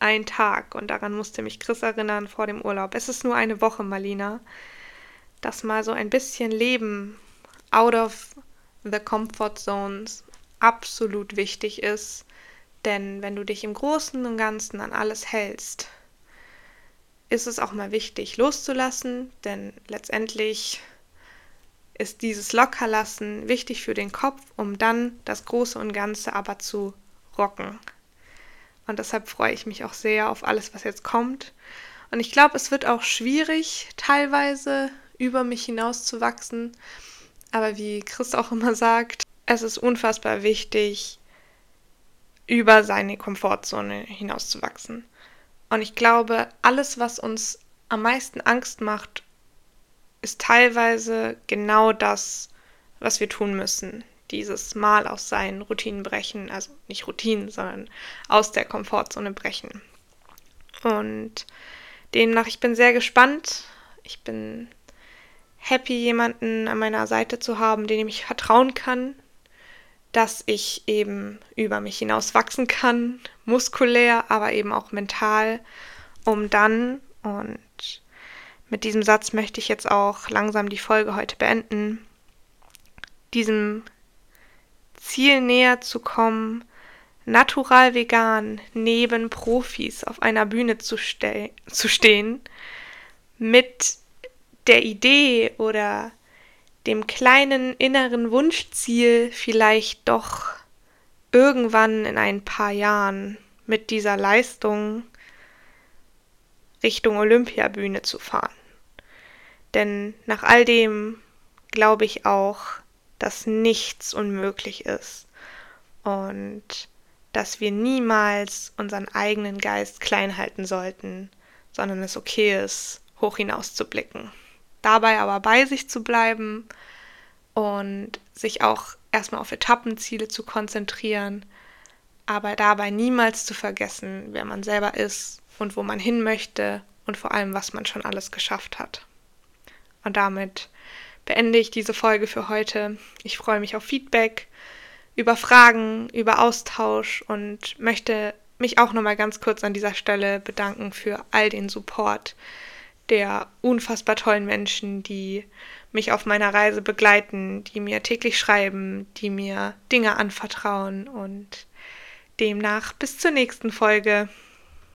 ein 0.00 0.26
Tag, 0.26 0.74
und 0.74 0.88
daran 0.88 1.12
musste 1.12 1.42
mich 1.42 1.60
Chris 1.60 1.82
erinnern 1.82 2.28
vor 2.28 2.46
dem 2.46 2.62
Urlaub, 2.62 2.94
es 2.94 3.08
ist 3.08 3.24
nur 3.24 3.34
eine 3.34 3.60
Woche, 3.60 3.82
Malina, 3.82 4.40
dass 5.40 5.62
mal 5.62 5.84
so 5.84 5.92
ein 5.92 6.10
bisschen 6.10 6.50
Leben 6.50 7.18
out 7.70 7.94
of 7.94 8.34
the 8.84 8.98
comfort 8.98 9.56
zones 9.56 10.24
absolut 10.60 11.36
wichtig 11.36 11.82
ist. 11.82 12.24
Denn 12.84 13.22
wenn 13.22 13.36
du 13.36 13.44
dich 13.44 13.64
im 13.64 13.74
Großen 13.74 14.24
und 14.24 14.36
Ganzen 14.36 14.80
an 14.80 14.92
alles 14.92 15.32
hältst, 15.32 15.88
ist 17.30 17.46
es 17.46 17.58
auch 17.58 17.72
mal 17.72 17.90
wichtig 17.90 18.36
loszulassen, 18.36 19.30
denn 19.44 19.72
letztendlich 19.88 20.80
ist 21.94 22.22
dieses 22.22 22.52
Lockerlassen 22.52 23.48
wichtig 23.48 23.82
für 23.82 23.94
den 23.94 24.12
Kopf, 24.12 24.40
um 24.56 24.78
dann 24.78 25.18
das 25.24 25.44
Große 25.44 25.78
und 25.78 25.92
Ganze 25.92 26.32
aber 26.32 26.58
zu 26.58 26.94
rocken. 27.36 27.78
Und 28.86 28.98
deshalb 28.98 29.28
freue 29.28 29.52
ich 29.52 29.66
mich 29.66 29.84
auch 29.84 29.92
sehr 29.92 30.30
auf 30.30 30.44
alles, 30.44 30.72
was 30.74 30.84
jetzt 30.84 31.02
kommt. 31.04 31.52
Und 32.10 32.20
ich 32.20 32.32
glaube, 32.32 32.56
es 32.56 32.70
wird 32.70 32.86
auch 32.86 33.02
schwierig, 33.02 33.88
teilweise 33.96 34.90
über 35.18 35.44
mich 35.44 35.64
hinauszuwachsen. 35.64 36.72
Aber 37.50 37.76
wie 37.76 38.00
Chris 38.00 38.34
auch 38.34 38.52
immer 38.52 38.74
sagt, 38.74 39.24
es 39.44 39.62
ist 39.62 39.78
unfassbar 39.78 40.42
wichtig, 40.42 41.18
über 42.46 42.82
seine 42.84 43.16
Komfortzone 43.16 44.00
hinauszuwachsen. 44.00 45.04
Und 45.70 45.82
ich 45.82 45.94
glaube, 45.94 46.48
alles, 46.62 46.98
was 46.98 47.18
uns 47.18 47.58
am 47.88 48.02
meisten 48.02 48.40
Angst 48.40 48.80
macht, 48.80 49.22
ist 50.22 50.40
teilweise 50.40 51.36
genau 51.46 51.92
das, 51.92 52.48
was 53.00 53.20
wir 53.20 53.28
tun 53.28 53.54
müssen. 53.54 54.04
Dieses 54.30 54.74
Mal 54.74 55.06
aus 55.06 55.28
seinen 55.28 55.62
Routinen 55.62 56.02
brechen, 56.02 56.50
also 56.50 56.70
nicht 56.86 57.06
Routinen, 57.06 57.50
sondern 57.50 57.88
aus 58.28 58.52
der 58.52 58.64
Komfortzone 58.64 59.32
brechen. 59.32 59.80
Und 60.82 61.46
demnach, 62.14 62.46
ich 62.46 62.60
bin 62.60 62.74
sehr 62.74 62.92
gespannt. 62.92 63.64
Ich 64.02 64.20
bin 64.20 64.68
happy, 65.56 65.94
jemanden 65.94 66.68
an 66.68 66.78
meiner 66.78 67.06
Seite 67.06 67.38
zu 67.38 67.58
haben, 67.58 67.86
dem 67.86 68.08
ich 68.08 68.24
vertrauen 68.24 68.74
kann, 68.74 69.14
dass 70.12 70.42
ich 70.46 70.82
eben 70.86 71.38
über 71.56 71.80
mich 71.80 71.98
hinaus 71.98 72.34
wachsen 72.34 72.66
kann, 72.66 73.20
muskulär, 73.44 74.30
aber 74.30 74.52
eben 74.52 74.72
auch 74.72 74.92
mental, 74.92 75.60
um 76.24 76.50
dann, 76.50 77.00
und 77.22 78.02
mit 78.70 78.84
diesem 78.84 79.02
Satz 79.02 79.32
möchte 79.32 79.60
ich 79.60 79.68
jetzt 79.68 79.90
auch 79.90 80.28
langsam 80.30 80.68
die 80.68 80.78
Folge 80.78 81.14
heute 81.14 81.36
beenden, 81.36 82.06
diesem 83.34 83.82
Ziel 84.94 85.40
näher 85.40 85.80
zu 85.80 86.00
kommen, 86.00 86.64
natural 87.24 87.94
vegan 87.94 88.60
neben 88.74 89.30
Profis 89.30 90.04
auf 90.04 90.22
einer 90.22 90.46
Bühne 90.46 90.78
zu, 90.78 90.96
ste 90.96 91.50
zu 91.66 91.88
stehen, 91.88 92.40
mit 93.38 93.96
der 94.66 94.84
Idee 94.84 95.52
oder 95.58 96.10
dem 96.88 97.06
kleinen 97.06 97.74
inneren 97.74 98.30
Wunschziel 98.30 99.30
vielleicht 99.30 100.08
doch 100.08 100.46
irgendwann 101.32 102.06
in 102.06 102.16
ein 102.16 102.42
paar 102.42 102.70
Jahren 102.70 103.36
mit 103.66 103.90
dieser 103.90 104.16
Leistung 104.16 105.02
Richtung 106.82 107.18
Olympiabühne 107.18 108.00
zu 108.00 108.18
fahren. 108.18 108.54
Denn 109.74 110.14
nach 110.24 110.42
all 110.42 110.64
dem 110.64 111.20
glaube 111.72 112.06
ich 112.06 112.24
auch, 112.24 112.62
dass 113.18 113.46
nichts 113.46 114.14
unmöglich 114.14 114.86
ist 114.86 115.26
und 116.04 116.88
dass 117.34 117.60
wir 117.60 117.70
niemals 117.70 118.72
unseren 118.78 119.08
eigenen 119.08 119.58
Geist 119.58 120.00
klein 120.00 120.38
halten 120.38 120.64
sollten, 120.64 121.30
sondern 121.72 122.02
es 122.02 122.16
okay 122.16 122.64
ist, 122.64 123.02
hoch 123.20 123.36
hinaus 123.36 123.74
zu 123.74 123.84
blicken 123.84 124.32
dabei 124.82 125.18
aber 125.18 125.40
bei 125.40 125.64
sich 125.64 125.88
zu 125.88 126.02
bleiben 126.02 126.68
und 127.54 128.20
sich 128.32 128.62
auch 128.62 128.96
erstmal 129.12 129.40
auf 129.40 129.52
Etappenziele 129.52 130.28
zu 130.28 130.42
konzentrieren, 130.42 131.44
aber 132.26 132.56
dabei 132.56 132.90
niemals 132.90 133.46
zu 133.46 133.54
vergessen, 133.54 134.28
wer 134.30 134.44
man 134.44 134.62
selber 134.62 134.94
ist 134.94 135.40
und 135.58 135.76
wo 135.76 135.82
man 135.82 135.98
hin 135.98 136.22
möchte 136.22 136.82
und 137.06 137.16
vor 137.16 137.32
allem, 137.32 137.54
was 137.54 137.72
man 137.72 137.86
schon 137.86 138.04
alles 138.04 138.30
geschafft 138.30 138.78
hat. 138.78 139.06
Und 140.04 140.16
damit 140.16 140.68
beende 141.24 141.58
ich 141.58 141.70
diese 141.70 141.94
Folge 141.94 142.26
für 142.26 142.48
heute. 142.48 142.96
Ich 143.22 143.38
freue 143.38 143.60
mich 143.60 143.76
auf 143.76 143.84
Feedback, 143.84 144.46
über 145.16 145.36
Fragen, 145.36 146.08
über 146.10 146.38
Austausch 146.38 147.22
und 147.26 147.78
möchte 147.80 148.34
mich 148.58 148.78
auch 148.78 148.92
nochmal 148.92 149.16
ganz 149.16 149.40
kurz 149.40 149.64
an 149.64 149.74
dieser 149.74 149.94
Stelle 149.94 150.38
bedanken 150.40 150.92
für 150.92 151.24
all 151.30 151.48
den 151.48 151.68
Support, 151.68 152.36
der 153.10 153.48
unfassbar 153.60 154.16
tollen 154.16 154.44
Menschen, 154.44 155.02
die 155.02 155.44
mich 155.92 156.12
auf 156.12 156.26
meiner 156.26 156.52
Reise 156.52 156.82
begleiten, 156.82 157.64
die 157.64 157.80
mir 157.80 158.02
täglich 158.02 158.38
schreiben, 158.38 159.06
die 159.16 159.30
mir 159.30 159.74
Dinge 159.90 160.16
anvertrauen 160.16 161.08
und 161.08 161.66
demnach 162.40 162.92
bis 162.92 163.18
zur 163.18 163.30
nächsten 163.30 163.72
Folge. 163.72 164.28